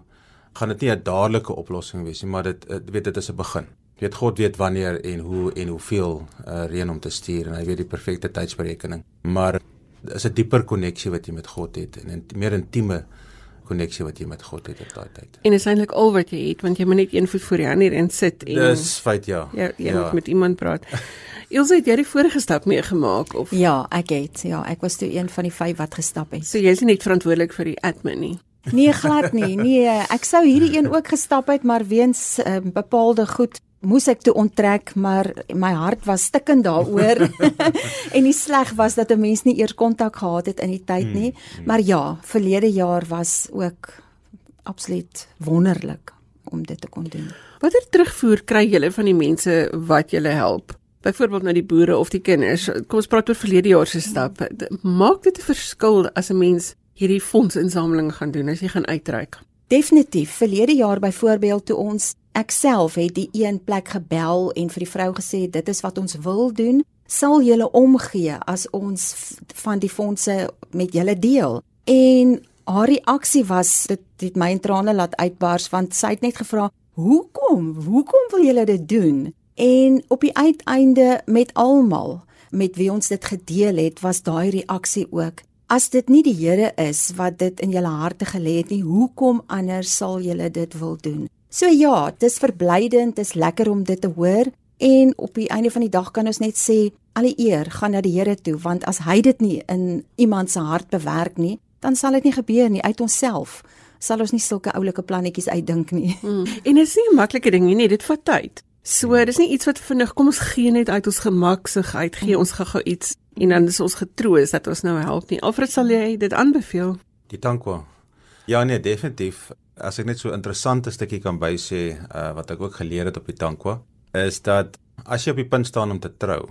gaan 0.57 0.69
dit 0.69 0.81
nie 0.81 0.91
'n 0.91 1.03
dadelike 1.03 1.53
oplossing 1.53 2.03
wees 2.03 2.23
nie, 2.23 2.31
maar 2.31 2.43
dit 2.43 2.65
uh, 2.69 2.79
weet 2.91 3.03
dit 3.03 3.17
is 3.17 3.29
'n 3.29 3.35
begin. 3.35 3.67
Weet 3.99 4.15
God 4.15 4.37
weet 4.37 4.57
wanneer 4.57 5.01
en 5.05 5.19
hoe 5.19 5.53
en 5.53 5.67
hoeveel 5.67 6.27
uh, 6.47 6.65
reën 6.65 6.89
om 6.89 6.99
te 6.99 7.09
stuur 7.09 7.47
en 7.47 7.53
hy 7.53 7.65
weet 7.65 7.77
die 7.77 7.85
perfekte 7.85 8.31
tydsberekening. 8.31 9.03
Maar 9.21 9.59
is 10.15 10.25
'n 10.25 10.33
dieper 10.33 10.63
koneksie 10.63 11.11
wat 11.11 11.25
jy 11.27 11.33
met 11.33 11.47
God 11.47 11.75
het 11.75 11.97
en 11.97 12.11
'n 12.11 12.25
meer 12.35 12.53
intieme 12.53 13.05
koneksie 13.67 14.05
wat 14.05 14.19
jy 14.19 14.27
met 14.27 14.43
God 14.43 14.67
het 14.67 14.79
op 14.79 14.93
daai 14.95 15.07
tyd. 15.13 15.39
En 15.41 15.53
is 15.53 15.65
eintlik 15.65 15.91
al 15.91 16.13
wat 16.15 16.29
jy 16.29 16.49
het 16.49 16.61
want 16.61 16.77
jy 16.77 16.85
moet 16.85 17.01
net 17.01 17.13
een 17.13 17.27
voet 17.27 17.41
voor 17.41 17.57
die 17.57 17.67
ander 17.67 17.93
en 17.93 18.09
sit 18.09 18.43
en 18.43 18.55
Dis 18.55 18.99
feit 19.03 19.25
ja. 19.25 19.47
Ja, 19.53 19.71
jy 19.77 19.91
ja. 19.91 20.01
moet 20.01 20.13
met 20.13 20.27
iemand 20.27 20.55
praat. 20.55 20.85
Ilse 21.57 21.75
het 21.79 21.85
jy 21.87 21.95
die 21.95 22.07
vorige 22.07 22.39
stap 22.39 22.65
meegemaak 22.65 23.33
of 23.39 23.51
Ja, 23.55 23.85
ek 23.95 24.09
het. 24.09 24.43
Ja, 24.43 24.63
ek 24.67 24.81
was 24.83 24.97
toe 24.99 25.07
een 25.13 25.29
van 25.29 25.47
die 25.47 25.53
vyf 25.53 25.77
wat 25.77 25.95
gestap 25.95 26.31
het. 26.35 26.45
So 26.47 26.59
jy 26.59 26.73
is 26.75 26.83
nie 26.83 26.93
net 26.93 27.03
verantwoordelik 27.03 27.53
vir 27.55 27.71
die 27.71 27.79
admin 27.87 28.19
nie. 28.19 28.35
Nee, 28.71 28.91
glad 28.91 29.31
nie. 29.31 29.55
Nee, 29.55 29.87
ek 30.11 30.25
sou 30.27 30.43
hierdie 30.43 30.75
een 30.75 30.89
ook 30.91 31.07
gestap 31.07 31.47
het, 31.47 31.63
maar 31.63 31.85
weens 31.87 32.39
uh, 32.43 32.59
bepaalde 32.59 33.27
goed 33.27 33.61
moes 33.79 34.07
ek 34.07 34.23
toe 34.25 34.33
onttrek, 34.33 34.95
maar 34.95 35.29
my 35.53 35.71
hart 35.77 36.05
was 36.05 36.23
stikkend 36.23 36.63
daaroor. 36.63 37.27
en 38.15 38.23
die 38.23 38.33
sleg 38.33 38.73
was 38.75 38.95
dat 38.95 39.11
'n 39.11 39.19
mens 39.19 39.43
nie 39.43 39.57
eers 39.59 39.75
kontak 39.75 40.15
gehad 40.15 40.45
het 40.45 40.59
in 40.59 40.71
die 40.71 40.83
tyd 40.83 41.13
nie. 41.13 41.31
Hmm, 41.31 41.55
hmm. 41.55 41.65
Maar 41.65 41.81
ja, 41.81 42.17
verlede 42.21 42.71
jaar 42.71 43.03
was 43.07 43.47
ook 43.51 43.93
absoluut 44.63 45.27
wonderlik 45.37 46.13
om 46.43 46.65
dit 46.65 46.81
te 46.81 46.87
kon 46.87 47.03
doen. 47.03 47.31
Watter 47.59 47.85
terugvoer 47.89 48.43
kry 48.43 48.65
julle 48.69 48.91
van 48.91 49.05
die 49.05 49.15
mense 49.15 49.69
wat 49.73 50.11
julle 50.11 50.29
help? 50.29 50.75
Byvoorbeeld 51.01 51.43
nou 51.43 51.53
die 51.53 51.65
boere 51.65 51.97
of 51.97 52.09
die 52.09 52.21
kinders. 52.21 52.69
Kom 52.87 53.01
ons 53.01 53.07
praat 53.07 53.29
oor 53.29 53.35
verlede 53.35 53.69
jaar 53.69 53.87
se 53.87 54.01
stap. 54.01 54.41
Maak 54.81 55.23
dit 55.23 55.37
'n 55.37 55.41
verskil 55.41 56.09
as 56.13 56.29
'n 56.29 56.37
mens 56.37 56.75
hierdie 56.93 57.21
fondsinsameling 57.21 58.13
gaan 58.15 58.31
doen 58.31 58.49
as 58.49 58.59
jy 58.59 58.67
gaan 58.67 58.87
uitreik? 58.87 59.37
Definitief. 59.67 60.31
Verlede 60.31 60.75
jaar 60.75 60.99
byvoorbeeld 60.99 61.65
toe 61.65 61.75
ons 61.75 62.15
ek 62.37 62.53
self 62.53 62.97
het 63.01 63.15
die 63.17 63.29
een 63.33 63.57
plek 63.63 63.89
gebel 63.95 64.51
en 64.53 64.69
vir 64.69 64.83
die 64.85 64.91
vrou 64.91 65.09
gesê 65.17 65.47
dit 65.49 65.69
is 65.69 65.81
wat 65.81 65.97
ons 65.97 66.19
wil 66.21 66.51
doen, 66.53 66.83
sal 67.07 67.41
julle 67.41 67.69
omgee 67.71 68.35
as 68.45 68.67
ons 68.77 69.07
van 69.63 69.81
die 69.81 69.89
fondse 69.89 70.35
met 70.69 70.93
julle 70.93 71.15
deel. 71.17 71.61
En 71.89 72.37
haar 72.67 72.91
reaksie 72.91 73.45
was 73.47 73.71
dit 73.89 74.03
het 74.21 74.37
my 74.37 74.51
in 74.53 74.61
trane 74.61 74.93
laat 74.93 75.15
uitbars 75.17 75.69
want 75.73 75.95
sy 75.95 76.13
het 76.13 76.21
net 76.21 76.37
gevra, 76.37 76.69
"Hoekom? 76.93 77.73
Hoekom 77.85 78.29
wil 78.31 78.45
julle 78.45 78.65
dit 78.65 78.89
doen?" 78.89 79.33
En 79.55 80.03
op 80.07 80.21
die 80.21 80.37
uiteinde 80.37 81.21
met 81.25 81.53
almal 81.53 82.21
met 82.51 82.75
wie 82.75 82.91
ons 82.91 83.07
dit 83.07 83.25
gedeel 83.25 83.75
het, 83.77 83.99
was 83.99 84.21
daai 84.21 84.49
reaksie 84.49 85.07
ook 85.11 85.41
As 85.67 85.89
dit 85.89 86.07
nie 86.07 86.21
die 86.23 86.35
Here 86.35 86.71
is 86.79 87.11
wat 87.17 87.39
dit 87.39 87.59
in 87.59 87.73
julle 87.75 87.89
harte 87.91 88.23
gelê 88.25 88.53
het 88.57 88.69
nie, 88.69 88.83
hoekom 88.87 89.41
anders 89.47 89.97
sal 89.97 90.21
julle 90.23 90.47
dit 90.49 90.77
wil 90.79 90.95
doen? 90.95 91.27
So 91.49 91.65
ja, 91.71 92.11
dis 92.19 92.37
verblydend, 92.43 93.15
dis 93.15 93.33
lekker 93.33 93.69
om 93.71 93.83
dit 93.83 94.01
te 94.01 94.09
hoor 94.15 94.49
en 94.77 95.13
op 95.17 95.33
die 95.33 95.47
einde 95.49 95.71
van 95.71 95.81
die 95.81 95.91
dag 95.91 96.11
kan 96.11 96.27
ons 96.27 96.41
net 96.43 96.59
sê 96.59 96.91
alle 97.17 97.31
eer 97.39 97.71
gaan 97.71 97.95
na 97.95 98.01
die 98.03 98.13
Here 98.19 98.35
toe 98.35 98.57
want 98.61 98.85
as 98.85 98.99
hy 99.07 99.21
dit 99.25 99.39
nie 99.41 99.61
in 99.71 100.03
iemand 100.15 100.51
se 100.51 100.59
hart 100.59 100.89
bewerk 100.93 101.37
nie, 101.37 101.57
dan 101.79 101.95
sal 101.95 102.17
dit 102.19 102.27
nie 102.27 102.35
gebeur 102.35 102.69
nie 102.69 102.83
uit 102.83 103.01
onsself. 103.01 103.63
Sal 103.99 104.21
ons 104.21 104.33
nie 104.35 104.43
sulke 104.43 104.73
oulike 104.77 105.01
plannetjies 105.01 105.47
uitdink 105.49 105.91
nie. 105.91 106.17
Hmm. 106.21 106.45
En 106.63 106.75
dit 106.75 106.83
is 106.83 106.95
nie 106.95 107.09
'n 107.11 107.15
maklike 107.15 107.51
ding 107.51 107.65
nie, 107.65 107.87
dit 107.87 108.03
vat 108.03 108.25
tyd. 108.25 108.63
So, 108.83 109.25
dis 109.25 109.37
nie 109.37 109.49
iets 109.51 109.65
wat 109.65 109.79
vinnig 109.79 110.13
kom 110.13 110.25
ons 110.25 110.39
gee 110.39 110.71
net 110.71 110.89
uit 110.89 111.07
ons 111.07 111.19
gemaksigheid, 111.19 112.15
gee 112.15 112.37
ons 112.37 112.51
gou-gou 112.51 112.83
iets 112.83 113.15
en 113.35 113.49
dan 113.49 113.67
is 113.67 113.79
ons 113.79 113.95
getroos 113.95 114.51
dat 114.51 114.67
ons 114.67 114.81
nou 114.81 114.99
help 114.99 115.29
nie. 115.29 115.41
Alfred 115.41 115.71
sal 115.71 115.89
jy 115.89 116.17
dit 116.17 116.33
aanbeveel? 116.33 116.97
Die 117.27 117.39
tankwa. 117.39 117.85
Ja 118.45 118.63
nee, 118.63 118.79
definitief. 118.79 119.51
As 119.79 119.99
ek 119.99 120.05
net 120.05 120.19
so 120.19 120.29
'n 120.29 120.39
interessante 120.39 120.91
stukkie 120.91 121.19
kan 121.19 121.39
bysê, 121.39 121.97
uh, 122.15 122.33
wat 122.33 122.51
ek 122.51 122.61
ook 122.61 122.75
geleer 122.75 123.05
het 123.05 123.17
op 123.17 123.25
die 123.25 123.35
tankwa, 123.35 123.81
is 124.13 124.39
dat 124.41 124.77
as 125.05 125.25
jy 125.25 125.31
op 125.31 125.37
die 125.37 125.49
punt 125.49 125.67
staan 125.67 125.91
om 125.91 125.99
te 125.99 126.09
trou, 126.17 126.49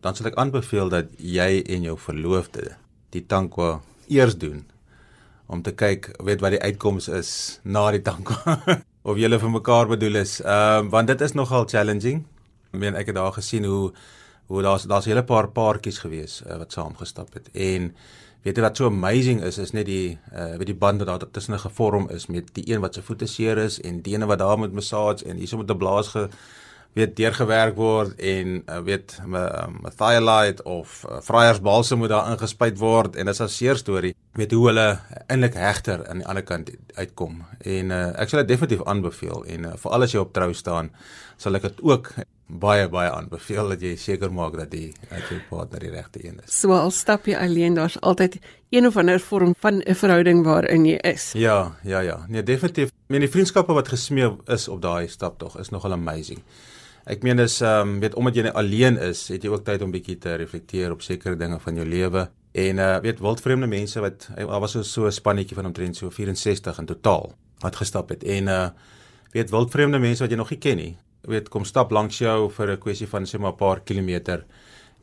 dan 0.00 0.14
sal 0.14 0.26
ek 0.26 0.38
aanbeveel 0.38 0.88
dat 0.88 1.06
jy 1.18 1.62
en 1.66 1.82
jou 1.82 1.96
verloofde 1.98 2.76
die 3.10 3.26
tankwa 3.26 3.80
eers 4.08 4.36
doen 4.36 4.64
om 5.46 5.62
te 5.62 5.72
kyk 5.72 6.14
weet 6.22 6.40
wat 6.40 6.50
die 6.50 6.62
uitkoms 6.62 7.08
is 7.08 7.60
na 7.64 7.90
die 7.90 8.02
tankwa. 8.02 8.58
of 9.04 9.18
julle 9.20 9.38
vir 9.38 9.52
mekaar 9.52 9.88
bedoel 9.88 10.22
is. 10.22 10.38
Ehm 10.40 10.86
uh, 10.86 10.90
want 10.90 11.10
dit 11.12 11.20
is 11.20 11.34
nogal 11.36 11.66
challenging. 11.68 12.24
Ek 12.72 12.80
meen 12.80 12.96
ek 12.96 13.10
het 13.12 13.18
daar 13.18 13.32
gesien 13.36 13.64
hoe 13.68 13.92
hoe 14.48 14.62
daar's 14.62 14.84
daar's 14.88 15.06
'n 15.06 15.12
hele 15.12 15.24
paar 15.24 15.48
paartjies 15.48 15.98
gewees 15.98 16.42
uh, 16.46 16.56
wat 16.58 16.72
saam 16.72 16.96
gestap 16.96 17.34
het 17.34 17.48
en 17.52 17.94
weet 18.44 18.56
jy 18.56 18.62
wat 18.62 18.76
so 18.76 18.86
amazing 18.86 19.40
is 19.42 19.58
is 19.58 19.72
net 19.72 19.86
die 19.86 20.18
uh 20.32 20.56
weet 20.60 20.70
die 20.72 20.80
band 20.84 21.02
wat 21.02 21.08
daar 21.08 21.30
tussen 21.30 21.58
gevorm 21.58 22.10
is 22.10 22.26
met 22.26 22.52
die 22.54 22.66
een 22.70 22.80
wat 22.80 22.94
se 22.94 23.02
voete 23.02 23.26
seer 23.26 23.58
is 23.58 23.80
en 23.80 24.02
die 24.02 24.14
ene 24.14 24.26
wat 24.26 24.38
daar 24.38 24.58
met 24.58 24.72
massage 24.72 25.24
en 25.24 25.36
hierso 25.36 25.56
met 25.56 25.70
'n 25.70 25.78
blaas 25.78 26.08
ge 26.08 26.28
weet 26.94 27.16
deurgewerk 27.18 27.74
word 27.78 28.20
en 28.22 28.60
uh, 28.70 28.78
weet 28.86 29.18
'n 29.26 29.34
um, 29.34 29.80
thiolite 29.98 30.62
of 30.62 31.04
uh, 31.08 31.18
vryersbalse 31.20 31.96
moet 31.96 32.08
daar 32.08 32.30
ingespuit 32.30 32.78
word 32.78 33.16
en 33.16 33.26
dit 33.26 33.34
is 33.34 33.40
'n 33.40 33.48
seer 33.48 33.76
storie. 33.76 34.14
Weet 34.32 34.52
hoe 34.52 34.66
hulle 34.66 34.98
eintlik 35.26 35.54
hegter 35.54 36.08
aan 36.08 36.22
die 36.22 36.26
ander 36.26 36.42
kant 36.42 36.70
uitkom. 36.94 37.42
En 37.58 37.90
uh, 37.90 38.20
ek 38.20 38.28
sal 38.28 38.38
dit 38.38 38.48
definitief 38.48 38.84
aanbeveel 38.84 39.44
en 39.44 39.64
uh, 39.64 39.72
veral 39.76 40.02
as 40.02 40.12
jy 40.12 40.20
op 40.20 40.32
trou 40.32 40.52
staan 40.52 40.90
sal 41.36 41.54
ek 41.54 41.62
dit 41.62 41.82
ook 41.82 42.14
baie 42.46 42.88
baie 42.88 43.10
aanbeveel 43.10 43.68
dat 43.72 43.82
jy 43.82 43.94
seker 43.96 44.32
maak 44.32 44.56
dat 44.58 44.70
die 44.70 44.92
dat 45.08 45.30
jou 45.30 45.40
partner 45.48 45.80
die 45.80 45.90
regte 45.90 46.20
een 46.24 46.40
is. 46.44 46.52
So 46.60 46.72
al 46.76 46.90
stap 46.90 47.26
jy 47.26 47.36
alleen 47.40 47.74
daar's 47.74 47.96
altyd 48.00 48.38
een 48.70 48.86
of 48.86 48.96
ander 48.96 49.20
vorm 49.20 49.54
van 49.58 49.82
'n 49.82 49.94
verhouding 49.94 50.44
waarin 50.44 50.84
jy 50.84 50.98
is. 51.02 51.32
Ja, 51.32 51.76
ja, 51.82 52.00
ja. 52.00 52.26
Nee, 52.28 52.42
definitief. 52.42 52.88
Ek 52.88 53.08
meen 53.08 53.20
die 53.20 53.30
vriendskappe 53.30 53.72
wat 53.72 53.88
gesmee 53.88 54.30
is 54.46 54.68
op 54.68 54.82
daai 54.82 55.08
stap 55.08 55.38
tog 55.38 55.58
is 55.58 55.70
nogal 55.70 55.92
amazing. 55.92 56.42
Ek 57.04 57.22
meen 57.22 57.36
dis 57.36 57.60
ehm 57.60 57.88
um, 57.88 58.00
weet 58.00 58.14
omdat 58.14 58.34
jy 58.34 58.48
alleen 58.48 58.96
is, 58.98 59.28
het 59.28 59.42
jy 59.42 59.50
ook 59.50 59.64
tyd 59.64 59.82
om 59.82 59.90
bietjie 59.90 60.18
te 60.18 60.34
reflekteer 60.34 60.92
op 60.92 61.02
sekere 61.02 61.36
dinge 61.36 61.58
van 61.60 61.74
jou 61.74 61.86
lewe. 61.86 62.30
En 62.52 62.78
uh 62.78 62.98
weet 63.02 63.20
wildvreemde 63.20 63.66
mense 63.66 64.00
wat 64.00 64.28
daar 64.36 64.60
was 64.60 64.72
so 64.72 64.82
so 64.82 65.06
'n 65.06 65.12
spannetjie 65.12 65.56
van 65.56 65.66
omtrent 65.66 65.96
so 65.96 66.10
64 66.10 66.78
in 66.78 66.86
totaal 66.86 67.32
wat 67.58 67.76
gestap 67.76 68.08
het. 68.08 68.24
En 68.24 68.46
uh 68.46 68.68
weet 69.32 69.50
wildvreemde 69.50 69.98
mense 69.98 70.22
wat 70.22 70.30
jy 70.30 70.36
nog 70.36 70.50
nie 70.50 70.58
ken 70.58 70.76
nie. 70.76 70.96
Weet 71.26 71.48
kom 71.48 71.64
stap 71.64 71.90
langs 71.90 72.18
jou 72.18 72.50
vir 72.50 72.70
'n 72.70 72.78
kwessie 72.78 73.06
van 73.06 73.24
sê 73.24 73.38
maar 73.38 73.52
'n 73.52 73.56
paar 73.56 73.80
kilometer 73.80 74.44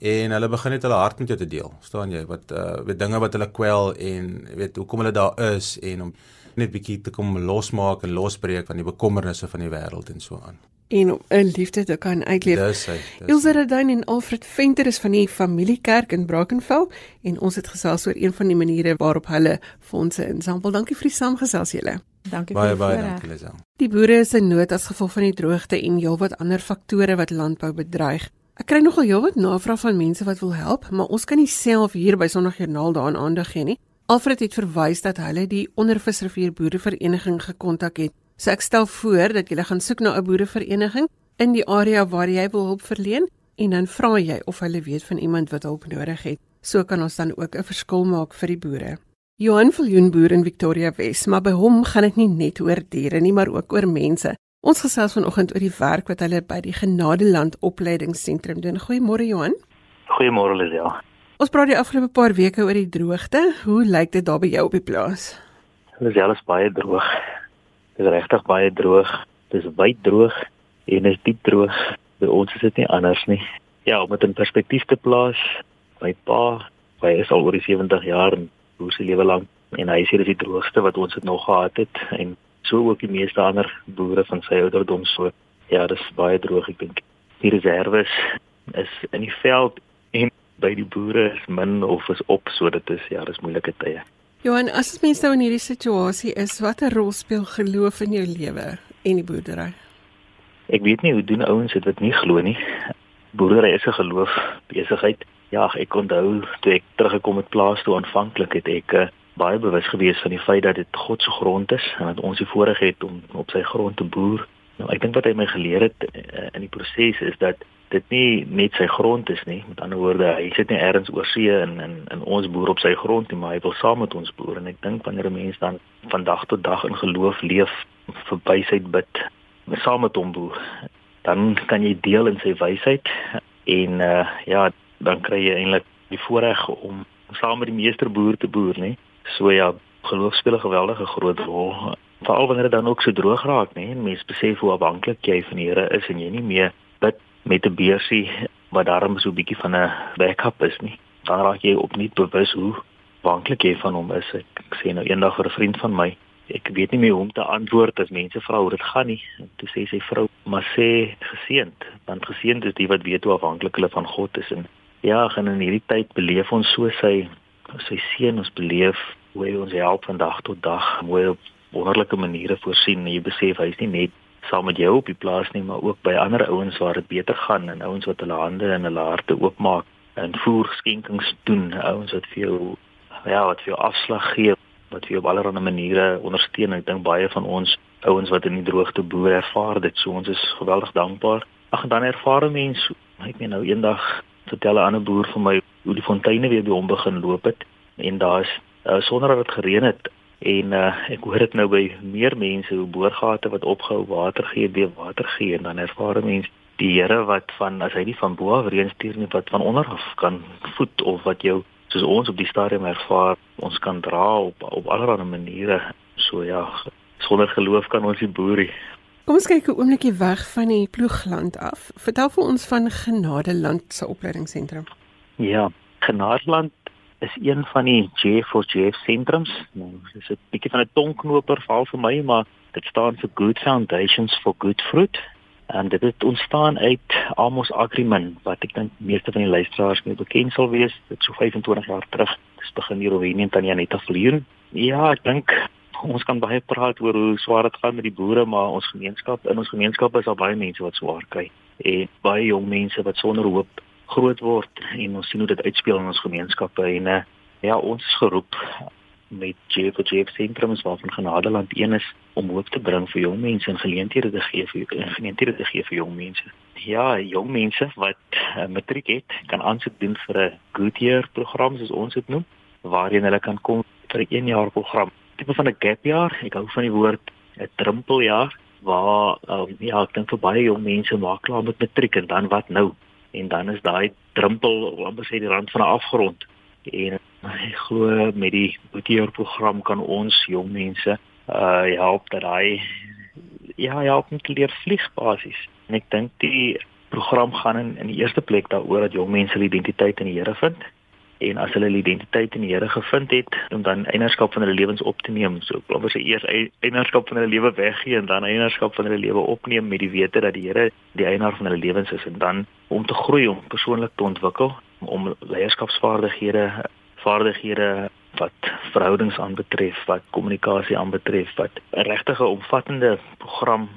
en 0.02 0.34
hulle 0.34 0.50
begin 0.50 0.74
net 0.76 0.86
hulle 0.88 0.98
hart 0.98 1.20
met 1.22 1.30
jou 1.30 1.38
te 1.38 1.48
deel. 1.48 1.70
Verstaan 1.80 2.12
jy? 2.12 2.26
Wat 2.30 2.52
uh 2.58 2.82
weet 2.88 3.00
dinge 3.00 3.20
wat 3.22 3.38
hulle 3.38 3.52
kwel 3.54 3.94
en 3.94 4.48
weet 4.58 4.80
hoekom 4.82 5.04
hulle 5.04 5.14
daar 5.14 5.38
is 5.54 5.76
en 5.92 6.08
om 6.08 6.14
net 6.60 6.72
bietjie 6.74 6.98
te 7.06 7.14
kom 7.14 7.38
losmaak 7.38 8.04
en 8.04 8.16
losbreek 8.18 8.68
van 8.68 8.82
die 8.82 8.88
bekommernisse 8.88 9.48
van 9.48 9.64
die 9.64 9.72
wêreld 9.72 10.10
en 10.14 10.20
so 10.20 10.42
aan. 10.42 10.58
En 10.92 11.14
om 11.14 11.20
'n 11.30 11.52
liefde 11.56 11.84
te 11.84 11.96
kan 11.96 12.26
uitleef. 12.26 12.58
Dis 12.58 12.86
hy. 12.86 13.00
Ilse 13.28 13.52
Redyn 13.52 13.90
en 13.90 14.04
Alfred 14.04 14.46
Venter 14.46 14.88
is 14.88 15.00
van 15.00 15.12
die 15.12 15.28
familiekerk 15.28 16.12
in 16.12 16.26
Brackenfell 16.26 16.88
en 17.22 17.40
ons 17.40 17.56
het 17.56 17.68
gesels 17.68 18.08
oor 18.08 18.16
een 18.16 18.34
van 18.34 18.48
die 18.48 18.56
maniere 18.56 18.96
waarop 18.98 19.28
hulle 19.28 19.60
fondse 19.80 20.28
insamel. 20.28 20.72
Dankie 20.72 20.96
vir 20.96 21.08
die 21.08 21.16
saamgesels 21.16 21.72
julle. 21.72 22.02
Dankie 22.30 22.56
baie 22.56 22.76
vir 22.76 22.78
baie 22.78 22.98
die 22.98 23.08
dankie 23.08 23.30
Lisel. 23.30 23.56
Die 23.82 23.90
boere 23.90 24.20
is 24.22 24.34
in 24.34 24.48
nood 24.48 24.72
as 24.72 24.88
gevolg 24.92 25.12
van 25.16 25.24
die 25.24 25.34
droogte 25.34 25.80
en 25.82 25.98
heelwat 25.98 26.38
ander 26.40 26.60
faktore 26.60 27.16
wat 27.18 27.32
landbou 27.32 27.74
bedreig. 27.74 28.30
Ek 28.60 28.68
kry 28.70 28.82
nogal 28.84 29.08
heelwat 29.08 29.36
navrae 29.36 29.78
van 29.78 29.98
mense 29.98 30.26
wat 30.28 30.42
wil 30.44 30.54
help, 30.54 30.90
maar 30.92 31.10
ons 31.10 31.26
kan 31.26 31.40
nie 31.40 31.50
self 31.50 31.94
hier 31.98 32.18
by 32.18 32.28
Sondagjoernaal 32.30 32.94
daaraan 32.94 33.18
aandag 33.18 33.52
gee 33.56 33.64
nie. 33.66 33.78
Alfred 34.12 34.44
het 34.44 34.54
verwys 34.54 35.02
dat 35.02 35.18
hulle 35.24 35.48
die 35.48 35.68
Ondervisrivier 35.80 36.52
Boerevereniging 36.54 37.40
gekontak 37.42 37.98
het. 37.98 38.14
So 38.38 38.52
ek 38.52 38.62
stel 38.62 38.86
voor 38.86 39.34
dat 39.34 39.50
jy 39.50 39.64
gaan 39.64 39.82
soek 39.82 40.00
na 40.02 40.18
'n 40.18 40.26
boerevereniging 40.26 41.08
in 41.38 41.54
die 41.54 41.66
area 41.66 42.06
waar 42.06 42.30
jy 42.30 42.50
wil 42.50 42.66
hulp 42.66 42.82
verleen 42.82 43.30
en 43.56 43.70
dan 43.70 43.88
vra 43.88 44.20
jy 44.20 44.42
of 44.46 44.60
hulle 44.60 44.82
weet 44.82 45.04
van 45.04 45.18
iemand 45.18 45.50
wat 45.50 45.64
hulp 45.64 45.86
nodig 45.88 46.24
het. 46.24 46.40
So 46.62 46.84
kan 46.84 47.02
ons 47.02 47.16
dan 47.16 47.38
ook 47.38 47.56
'n 47.56 47.64
verskil 47.64 48.06
maak 48.06 48.34
vir 48.34 48.48
die 48.48 48.58
boere. 48.58 48.98
Johan 49.42 49.72
Viljoenboer 49.74 50.32
in 50.32 50.44
Victoria 50.46 50.92
Wes, 50.98 51.24
maar 51.26 51.42
by 51.42 51.56
hom 51.58 51.80
gaan 51.90 52.06
dit 52.06 52.18
nie 52.20 52.28
net 52.30 52.60
oor 52.62 52.78
diere 52.94 53.18
nie, 53.26 53.32
maar 53.34 53.50
ook 53.50 53.74
oor 53.74 53.88
mense. 53.90 54.36
Ons 54.62 54.84
gesels 54.86 55.16
vanoggend 55.18 55.56
oor 55.56 55.64
die 55.66 55.72
werk 55.80 56.12
wat 56.14 56.22
hulle 56.22 56.44
by 56.46 56.60
die 56.62 56.76
Genadeland 56.78 57.58
Opleidingsentrum 57.66 58.60
doen. 58.62 58.78
Goeiemôre 58.84 59.26
Johan. 59.26 59.56
Goeiemôre 60.12 60.60
Lisel. 60.60 60.92
Ons 61.42 61.50
praat 61.50 61.72
die 61.72 61.80
afgelope 61.80 62.12
paar 62.14 62.38
weke 62.38 62.68
oor 62.68 62.78
die 62.78 62.86
droogte. 63.00 63.42
Hoe 63.64 63.80
lyk 63.82 64.14
dit 64.14 64.30
daar 64.30 64.38
by 64.46 64.52
jou 64.54 64.68
op 64.70 64.78
die 64.78 64.84
plaas? 64.92 65.32
Lisel 65.98 66.38
is 66.38 66.46
baie 66.46 66.70
droog. 66.78 67.10
Dit 67.98 68.06
is 68.06 68.14
regtig 68.20 68.46
baie 68.46 68.70
droog. 68.84 69.18
Dit 69.50 69.64
is 69.66 69.76
wyd 69.82 70.06
droog 70.06 70.38
en 70.86 71.14
is 71.16 71.20
diep 71.26 71.42
droog. 71.50 71.84
By 72.22 72.30
ons 72.30 72.54
is 72.62 72.70
dit 72.70 72.84
nie 72.84 72.90
anders 72.94 73.26
nie. 73.26 73.42
Ja, 73.90 74.04
om 74.06 74.14
dit 74.14 74.30
in 74.30 74.38
perspektief 74.38 74.86
te 74.86 75.02
plaas, 75.02 75.42
my 76.06 76.14
pa, 76.30 76.44
hy 77.02 77.18
is 77.26 77.34
al 77.34 77.42
oor 77.42 77.58
die 77.58 77.66
70 77.66 78.06
jaar 78.06 78.38
en 78.38 78.52
boer 78.82 78.94
se 78.98 79.06
lewe 79.06 79.26
lank 79.30 79.78
en 79.80 79.92
hy 79.94 80.02
sê 80.04 80.18
dit 80.20 80.26
is 80.26 80.34
die 80.34 80.42
droogste 80.44 80.82
wat 80.84 80.98
ons 80.98 81.14
het 81.16 81.28
nog 81.28 81.46
gehad 81.46 81.78
het 81.80 82.02
en 82.18 82.36
so 82.68 82.90
ook 82.90 83.00
die 83.00 83.12
meeste 83.12 83.42
ander 83.42 83.70
boere 83.86 84.24
van 84.28 84.42
sy 84.48 84.62
ouderdom 84.66 85.06
so. 85.06 85.32
Ja, 85.72 85.88
dit 85.88 86.00
is 86.00 86.14
baie 86.16 86.40
droog 86.40 86.68
ek 86.72 86.80
dink. 86.80 87.02
Die 87.42 87.52
reserve 87.54 88.04
is 88.76 88.94
in 89.12 89.26
die 89.26 89.34
veld 89.42 89.80
en 90.18 90.32
by 90.62 90.74
die 90.78 90.86
boere 90.86 91.32
is 91.32 91.46
min 91.48 91.82
of 91.84 92.08
is 92.14 92.22
op 92.28 92.50
so 92.56 92.70
dit 92.70 92.90
is 92.94 93.06
ja, 93.10 93.24
dis 93.26 93.40
moeilike 93.44 93.74
tye. 93.84 94.02
Johan, 94.46 94.72
as 94.74 94.96
ons 94.96 95.04
mense 95.04 95.26
nou 95.26 95.36
in 95.38 95.46
hierdie 95.46 95.62
situasie 95.62 96.34
is, 96.40 96.60
watter 96.66 96.94
rol 96.98 97.12
speel 97.14 97.46
geloof 97.46 98.02
in 98.06 98.16
jou 98.18 98.26
lewe 98.26 98.72
en 99.06 99.20
die 99.20 99.26
boerdery? 99.26 99.70
Ek 100.74 100.82
weet 100.86 101.04
nie 101.06 101.14
hoe 101.14 101.26
doen 101.26 101.44
ouens 101.46 101.74
dit 101.76 101.86
wat 101.86 102.00
nie 102.02 102.14
glo 102.16 102.42
nie. 102.42 102.58
Boerdery 103.38 103.74
is 103.76 103.86
'n 103.86 104.00
geloof 104.00 104.32
besigheid. 104.68 105.26
Ja, 105.52 105.66
ek 105.76 105.96
onthou 106.00 106.46
toe 106.64 106.78
ek 106.78 106.86
teruggekom 106.96 107.42
het 107.42 107.50
plaas 107.52 107.82
toe 107.84 107.98
aanvanklik 107.98 108.54
het 108.56 108.70
ek 108.72 108.94
uh, 108.96 109.08
baie 109.36 109.60
bewus 109.60 109.88
gewees 109.92 110.20
van 110.24 110.32
die 110.32 110.40
feit 110.40 110.64
dat 110.64 110.78
dit 110.80 111.00
God 111.04 111.22
se 111.22 111.32
grond 111.32 111.72
is 111.76 111.88
en 112.00 112.14
dat 112.14 112.22
ons 112.24 112.40
die 112.40 112.48
voorreg 112.48 112.80
het 112.80 113.04
om 113.04 113.20
op 113.36 113.52
sy 113.52 113.60
grond 113.68 113.98
te 114.00 114.08
boer. 114.08 114.46
Nou 114.80 114.88
ek 114.96 115.02
dink 115.04 115.18
wat 115.20 115.28
hy 115.28 115.34
my 115.36 115.50
geleer 115.52 115.90
het 115.90 116.08
uh, 116.08 116.48
in 116.56 116.64
die 116.64 116.72
proses 116.72 117.20
is 117.20 117.36
dat 117.44 117.66
dit 117.92 118.16
nie 118.16 118.46
net 118.48 118.80
sy 118.80 118.88
grond 118.88 119.28
is 119.30 119.44
nie. 119.44 119.60
Met 119.68 119.82
ander 119.84 120.00
woorde, 120.00 120.30
hy 120.38 120.48
sit 120.56 120.72
nie 120.72 120.80
elders 120.80 121.12
oor 121.12 121.28
see 121.34 121.52
en 121.52 121.76
in 121.84 121.98
in 122.16 122.24
ons 122.24 122.48
boer 122.54 122.72
op 122.72 122.80
sy 122.80 122.94
grond 122.96 123.28
nie, 123.28 123.40
maar 123.42 123.58
hy 123.58 123.60
wil 123.66 123.76
saam 123.82 124.00
met 124.06 124.16
ons 124.16 124.32
boer 124.40 124.62
en 124.62 124.72
ek 124.72 124.80
dink 124.88 125.04
wanneer 125.04 125.28
'n 125.28 125.36
mens 125.36 125.60
dan 125.60 125.80
van 126.16 126.24
dag 126.24 126.46
tot 126.48 126.64
dag 126.64 126.86
in 126.88 126.96
geloof 126.96 127.42
leef, 127.42 127.74
verby 128.32 128.64
sy 128.70 128.80
bid, 128.80 129.26
saam 129.84 130.08
met 130.08 130.16
hom 130.16 130.32
boer, 130.32 130.56
dan 131.28 131.60
kan 131.68 131.84
jy 131.84 131.98
deel 132.02 132.32
in 132.32 132.40
sy 132.40 132.56
wysheid 132.56 133.12
en 133.66 134.00
uh, 134.00 134.28
ja, 134.46 134.72
dan 135.04 135.22
kry 135.22 135.40
jy 135.46 135.56
eintlik 135.56 135.86
die 136.10 136.20
voorreg 136.28 136.68
om 136.68 137.06
saam 137.40 137.60
met 137.60 137.70
die 137.72 137.78
meesterboer 137.78 138.38
te 138.38 138.48
boer, 138.48 138.78
nê? 138.78 138.96
So 139.38 139.52
ja, 139.52 139.72
geloof 140.04 140.36
speel 140.36 140.56
'n 140.56 140.66
geweldige 140.68 141.06
groot 141.06 141.40
rol. 141.40 141.96
Veral 142.22 142.48
wanneer 142.48 142.70
dit 142.70 142.72
dan 142.72 142.88
ook 142.88 143.02
so 143.02 143.12
droog 143.12 143.44
raak, 143.44 143.74
nê? 143.76 143.96
Mense 143.96 144.26
besef 144.26 144.60
hoe 144.60 144.72
afhanklik 144.72 145.26
jy 145.26 145.44
van 145.44 145.58
die 145.58 145.68
Here 145.68 145.90
is 145.90 146.08
en 146.08 146.20
jy 146.20 146.30
nie 146.30 146.42
meer 146.42 146.72
bid 147.00 147.16
met 147.44 147.66
'n 147.66 147.76
beursie 147.76 148.30
wat 148.70 148.86
daarom 148.86 149.20
so 149.20 149.30
'n 149.30 149.36
bietjie 149.36 149.58
van 149.58 149.76
'n 149.76 149.92
backup 150.16 150.64
is 150.64 150.78
nie. 150.80 151.00
Dan 151.24 151.42
raak 151.42 151.62
jy 151.62 151.74
opnuut 151.74 152.14
bewus 152.14 152.52
hoe 152.52 152.74
afhanklik 153.22 153.62
jy 153.64 153.76
van 153.76 153.94
hom 153.94 154.12
is. 154.12 154.34
Ek, 154.34 154.46
ek 154.56 154.76
sê 154.82 154.94
nou 154.94 155.06
eendag 155.06 155.36
vir 155.36 155.46
'n 155.46 155.58
vriend 155.58 155.78
van 155.78 155.96
my, 155.96 156.18
ek 156.50 156.70
weet 156.74 156.92
nie 156.92 157.00
meer 157.00 157.12
hoe 157.12 157.22
om 157.22 157.32
te 157.32 157.44
antwoord 157.44 158.00
as 158.00 158.10
mense 158.10 158.42
vra 158.42 158.60
hoe 158.60 158.70
dit 158.70 158.82
gaan 158.82 159.08
nie. 159.08 159.24
En 159.40 159.50
toe 159.56 159.70
sê 159.70 159.88
sy 159.88 160.00
vrou, 160.00 160.28
"Maar 160.44 160.66
sê 160.76 161.16
geseënd, 161.20 161.86
want 162.06 162.26
geseënd 162.26 162.66
is 162.66 162.74
die 162.74 162.88
wat 162.88 163.04
weet 163.04 163.24
hoe 163.24 163.34
afhanklik 163.34 163.76
hulle 163.76 163.90
van 163.90 164.08
God 164.08 164.38
is." 164.38 164.52
En 164.52 164.68
ja, 165.02 165.28
gaan 165.30 165.48
in 165.48 165.62
hierdie 165.64 165.84
tyd 165.86 166.14
beleef 166.18 166.52
ons 166.52 166.70
so 166.76 166.90
sy 167.02 167.30
sy 167.88 167.98
seën 168.12 168.38
ons 168.38 168.52
beleef 168.58 169.00
hoe 169.34 169.46
hy 169.48 169.54
ons 169.56 169.74
help 169.74 170.06
van 170.06 170.18
dag 170.20 170.42
tot 170.48 170.60
dag, 170.64 170.88
hoe 171.08 171.20
hy 171.20 171.28
op 171.32 171.52
wonderlike 171.72 172.18
maniere 172.20 172.58
voorsien. 172.60 173.08
Jy 173.08 173.22
besef 173.24 173.62
hy's 173.64 173.78
nie 173.80 173.90
net 173.92 174.18
saam 174.50 174.66
met 174.68 174.80
jou 174.82 174.98
op 174.98 175.08
die 175.08 175.16
plaas 175.16 175.50
nie, 175.56 175.64
maar 175.64 175.84
ook 175.86 176.02
by 176.04 176.18
ander 176.20 176.44
ouens 176.50 176.78
waar 176.82 177.00
dit 177.00 177.08
beter 177.08 177.38
gaan 177.48 177.70
en 177.72 177.84
ouens 177.86 178.08
wat 178.10 178.20
hulle 178.20 178.40
hande 178.42 178.72
en 178.74 178.88
hulle 178.90 179.06
harte 179.12 179.38
oopmaak 179.40 179.88
en 180.20 180.36
voer 180.44 180.68
skenkings 180.82 181.30
doen, 181.48 181.70
ouens 181.74 182.12
wat 182.12 182.28
vir 182.34 182.44
jou 182.44 182.58
ja, 183.26 183.46
wat 183.46 183.62
vir 183.64 183.72
jou 183.72 183.80
afslag 183.80 184.26
gee, 184.36 184.58
wat 184.92 185.06
vir 185.06 185.16
jou 185.16 185.22
op 185.22 185.30
allerlei 185.32 185.64
maniere 185.64 186.08
ondersteun. 186.20 186.76
Ek 186.76 186.88
dink 186.90 187.06
baie 187.06 187.30
van 187.32 187.48
ons 187.48 187.78
ouens 188.10 188.34
wat 188.34 188.46
in 188.50 188.60
die 188.60 188.68
droogte 188.68 189.06
boer 189.06 189.40
ervaar 189.40 189.80
dit, 189.82 189.96
so 190.02 190.12
ons 190.18 190.28
is 190.28 190.42
geweldig 190.60 190.92
dankbaar. 190.98 191.46
Ag 191.72 191.86
en 191.86 191.94
dan 191.94 192.04
ervaar 192.04 192.50
mense, 192.52 192.98
ek 193.24 193.40
meen 193.40 193.54
nou 193.56 193.64
eendag 193.64 194.04
vertel 194.46 194.76
'n 194.76 194.86
ander 194.86 195.04
boer 195.04 195.28
vir 195.34 195.42
my 195.42 195.62
hoe 195.84 195.94
die 195.94 196.04
fonteine 196.04 196.50
weer 196.50 196.64
by 196.64 196.72
hom 196.72 196.88
begin 196.88 197.20
loop 197.20 197.44
het. 197.44 197.64
En 197.98 198.18
daar's 198.18 198.60
uh, 198.86 199.02
sonder 199.02 199.28
dat 199.28 199.46
dit 199.46 199.54
gereën 199.54 199.84
het 199.84 200.10
en 200.42 200.72
uh, 200.74 201.10
ek 201.14 201.22
hoor 201.22 201.38
dit 201.44 201.54
nou 201.54 201.68
by 201.70 201.84
meer 202.02 202.34
mense 202.38 202.74
hoe 202.74 202.88
boorgate 202.90 203.50
wat 203.54 203.66
opgehou 203.68 204.06
water 204.10 204.46
gee 204.54 204.70
by 204.70 204.88
water 204.98 205.28
gee 205.38 205.54
en 205.58 205.68
dan 205.68 205.78
ervaar 205.78 206.24
mense 206.26 206.50
die 206.82 206.96
Here 206.96 207.20
wat 207.30 207.52
van 207.60 207.82
as 207.86 207.94
hy 207.94 208.08
nie 208.08 208.18
van 208.18 208.36
bo 208.36 208.56
af 208.58 208.72
reën 208.74 208.90
stuur 208.96 209.20
nie 209.22 209.30
wat 209.30 209.52
van 209.54 209.62
onder 209.62 209.86
af 209.86 210.08
kan 210.18 210.40
voed 210.78 211.04
of 211.06 211.22
wat 211.30 211.46
jou 211.46 211.62
soos 211.94 212.08
ons 212.08 212.30
op 212.30 212.38
die 212.38 212.50
stadium 212.50 212.88
ervaar 212.90 213.38
ons 213.62 213.78
kan 213.86 214.02
dra 214.02 214.26
op 214.48 214.64
op 214.66 214.88
allerlei 214.88 215.28
maniere. 215.30 215.82
So 216.16 216.44
ja 216.44 216.66
sonder 217.28 217.48
geloof 217.48 217.88
kan 217.88 218.06
ons 218.06 218.20
nie 218.20 218.34
boer 218.34 218.64
nie 218.66 218.72
Kom 219.26 219.38
ons 219.38 219.46
kyk 219.46 219.68
'n 219.70 219.78
oombliekie 219.78 220.14
weg 220.18 220.42
van 220.54 220.68
die 220.68 220.88
ploegland 220.90 221.58
af. 221.58 221.92
Vertel 221.96 222.30
vir 222.30 222.44
ons 222.44 222.66
van 222.66 222.90
Genadeland 222.90 223.94
se 223.94 224.08
opleidingsentrum. 224.08 224.86
Ja, 225.36 225.70
Genadeland 226.00 226.74
is 227.20 227.38
een 227.42 227.66
van 227.66 227.86
die 227.86 228.10
J4J 228.16 228.90
sentrums. 229.06 229.52
Nou, 229.72 229.92
dis 230.14 230.30
'n 230.30 230.38
bietjie 230.50 230.72
van 230.72 230.82
'n 230.82 230.90
tongknoper 230.94 231.62
val 231.68 231.86
vir 231.86 232.00
my, 232.00 232.22
maar 232.22 232.46
dit 232.72 232.84
staan 232.86 233.16
vir 233.16 233.30
Good 233.34 233.60
Foundations 233.60 234.40
for 234.42 234.56
Good 234.58 234.82
Fruit 234.82 235.20
en 235.68 235.88
dit 235.88 236.02
het 236.02 236.24
ontstaan 236.24 236.80
uit 236.80 237.12
Amos 237.36 237.72
Agriman 237.72 238.38
wat 238.44 238.58
ek 238.60 238.74
dink 238.74 238.92
meeste 238.98 239.32
van 239.32 239.42
die 239.42 239.50
luisteraars 239.50 240.04
mee 240.04 240.16
bekend 240.16 240.52
sal 240.54 240.70
wees. 240.70 241.00
Dit 241.08 241.24
so 241.24 241.34
25 241.34 241.86
jaar 241.86 242.06
terug. 242.10 242.38
Dis 242.58 242.74
begin 242.74 243.00
hier 243.00 243.14
oor 243.14 243.26
in 243.26 243.50
Tanjanita 243.50 243.98
Vlier. 243.98 244.44
Ja, 244.70 245.12
ek 245.12 245.24
dink 245.24 245.70
ons 246.16 246.24
kan 246.24 246.40
baie 246.40 246.62
praat 246.62 247.02
oor 247.02 247.14
hoe 247.14 247.40
swaar 247.40 247.64
dit 247.64 247.78
gaan 247.82 247.96
met 247.96 248.04
die 248.04 248.16
boere, 248.16 248.46
maar 248.46 248.74
ons 248.78 248.88
gemeenskap, 248.94 249.46
in 249.48 249.58
ons 249.58 249.70
gemeenskap 249.70 250.16
is 250.16 250.26
daar 250.26 250.40
baie 250.40 250.56
mense 250.56 250.84
wat 250.84 250.96
swaar 250.96 251.26
kry 251.30 251.50
en 251.82 252.10
baie 252.22 252.46
jong 252.46 252.68
mense 252.70 253.02
wat 253.02 253.18
sonder 253.18 253.48
hoop 253.50 253.82
groot 254.12 254.40
word 254.40 254.82
en 254.98 255.16
ons 255.16 255.30
sien 255.30 255.42
hoe 255.42 255.50
dit 255.50 255.62
uitspeel 255.66 255.98
in 255.98 256.10
ons 256.12 256.24
gemeenskappe 256.26 256.84
en 256.86 257.08
uh, 257.08 257.22
ja, 257.66 257.78
ons 257.78 258.04
is 258.06 258.18
geroep 258.22 258.58
met 259.32 259.56
JFJ 259.72 260.26
sentrums 260.36 260.82
waarvan 260.84 261.14
Genadeland 261.16 261.72
een 261.78 261.94
is 261.94 262.08
om 262.34 262.50
hoop 262.50 262.68
te 262.70 262.80
bring 262.80 263.08
vir 263.10 263.22
jong 263.22 263.40
mense 263.40 263.70
en 263.72 263.80
geleenthede 263.80 264.32
te 264.32 264.44
gee 264.50 264.68
vir 264.74 264.86
geleenthede 265.16 265.56
te 265.56 265.66
gee 265.70 265.86
vir 265.88 265.98
jong 266.02 266.16
mense. 266.16 266.52
Ja, 266.84 267.20
jong 267.20 267.48
mense 267.52 267.88
wat 267.96 268.20
uh, 268.36 268.68
matriek 268.68 269.08
het, 269.08 269.38
kan 269.48 269.62
aansoek 269.62 269.96
doen 270.04 270.18
vir 270.26 270.42
'n 270.42 270.60
good 270.74 271.00
year 271.00 271.30
program 271.34 271.78
soos 271.78 271.92
ons 271.92 272.14
dit 272.14 272.28
noem, 272.28 272.46
waarin 272.82 273.24
hulle 273.24 273.40
kan 273.40 273.62
kom 273.62 273.84
vir 274.12 274.22
'n 274.22 274.36
1 274.36 274.48
jaar 274.48 274.72
program 274.72 275.12
tipe 275.42 275.54
van 275.54 275.68
'n 275.68 275.76
gap 275.80 276.04
jaar. 276.04 276.34
Ek 276.44 276.54
hou 276.54 276.68
van 276.68 276.84
die 276.84 276.92
woord 276.92 277.32
'n 277.58 277.70
drempeljaar 277.76 278.58
waar 278.82 279.38
um, 279.50 279.76
ja, 279.80 280.02
ek 280.02 280.14
dink 280.14 280.30
vir 280.30 280.40
baie 280.40 280.64
jong 280.64 280.84
mense 280.84 281.18
maak 281.18 281.42
klaar 281.42 281.64
met 281.64 281.80
matriek 281.80 282.16
en 282.16 282.28
dan 282.28 282.48
wat 282.48 282.70
nou? 282.70 282.94
En 283.32 283.48
dan 283.48 283.70
is 283.70 283.82
daai 283.82 284.12
drempel 284.34 285.06
amper 285.06 285.26
sê 285.26 285.40
die 285.40 285.48
rand 285.48 285.72
van 285.72 285.82
'n 285.82 285.94
afgrond. 285.98 286.46
En 286.84 287.20
ek 287.42 287.76
glo 287.88 288.32
met 288.34 288.52
die 288.52 288.78
Boetier 288.92 289.32
program 289.32 289.82
kan 289.82 290.00
ons 290.00 290.46
jong 290.46 290.72
mense 290.72 291.18
uh 291.50 291.86
help 291.98 292.30
dat 292.30 292.44
hy 292.44 292.82
ja, 293.76 294.02
ja, 294.02 294.18
op 294.18 294.30
'n 294.30 294.40
leer 294.54 294.74
vlieg 294.84 295.14
basis. 295.14 295.68
En 295.88 295.96
ek 295.96 296.10
dink 296.10 296.32
die 296.38 296.78
program 297.10 297.54
gaan 297.54 297.78
in 297.78 297.98
in 297.98 298.08
die 298.08 298.22
eerste 298.22 298.42
plek 298.42 298.70
daaroor 298.70 299.02
dat 299.02 299.14
jong 299.14 299.30
mense 299.30 299.54
hulle 299.54 299.66
identiteit 299.66 300.20
in 300.20 300.26
die 300.26 300.40
Here 300.40 300.56
vind 300.56 300.78
en 301.42 301.58
as 301.58 301.74
hulle 301.74 301.90
hulle 301.90 302.02
identiteit 302.04 302.56
in 302.56 302.66
die 302.66 302.72
Here 302.74 302.90
gevind 302.90 303.32
het 303.32 303.58
om 303.74 303.82
dan 303.88 304.06
eienaarskap 304.06 304.54
van 304.54 304.66
hulle 304.66 304.78
lewens 304.78 305.02
op 305.02 305.22
te 305.26 305.32
neem. 305.32 305.60
So 305.66 305.82
glo 305.88 306.02
ons 306.02 306.16
eers 306.20 306.46
eienaarskap 306.46 307.28
van 307.28 307.42
hulle 307.42 307.52
lewe 307.52 307.74
weggee 307.78 308.18
en 308.18 308.30
dan 308.30 308.46
eienaarskap 308.46 308.96
van 308.96 309.10
hulle 309.10 309.20
lewe 309.20 309.44
opneem 309.56 309.88
met 309.88 310.00
die 310.04 310.12
wete 310.14 310.44
dat 310.46 310.54
die 310.54 310.68
Here 310.68 310.90
die 311.18 311.26
eienaar 311.26 311.58
van 311.58 311.70
hulle 311.70 311.82
lewens 311.82 312.12
is 312.12 312.26
en 312.30 312.38
dan 312.38 312.66
om 312.88 313.06
te 313.06 313.14
groei 313.14 313.48
om 313.48 313.62
persoonlik 313.68 314.16
te 314.16 314.24
ontwikkel 314.24 314.76
om 315.00 315.34
leierskapsvaardighede 315.40 316.66
vaardighede 317.22 318.10
wat 318.40 318.72
verhoudings 318.94 319.38
aanbetref, 319.40 319.98
wat 320.06 320.24
kommunikasie 320.30 320.98
aanbetref, 320.98 321.52
wat 321.56 321.72
'n 321.92 322.08
regtige 322.08 322.46
omvattende 322.46 323.18
program 323.38 323.90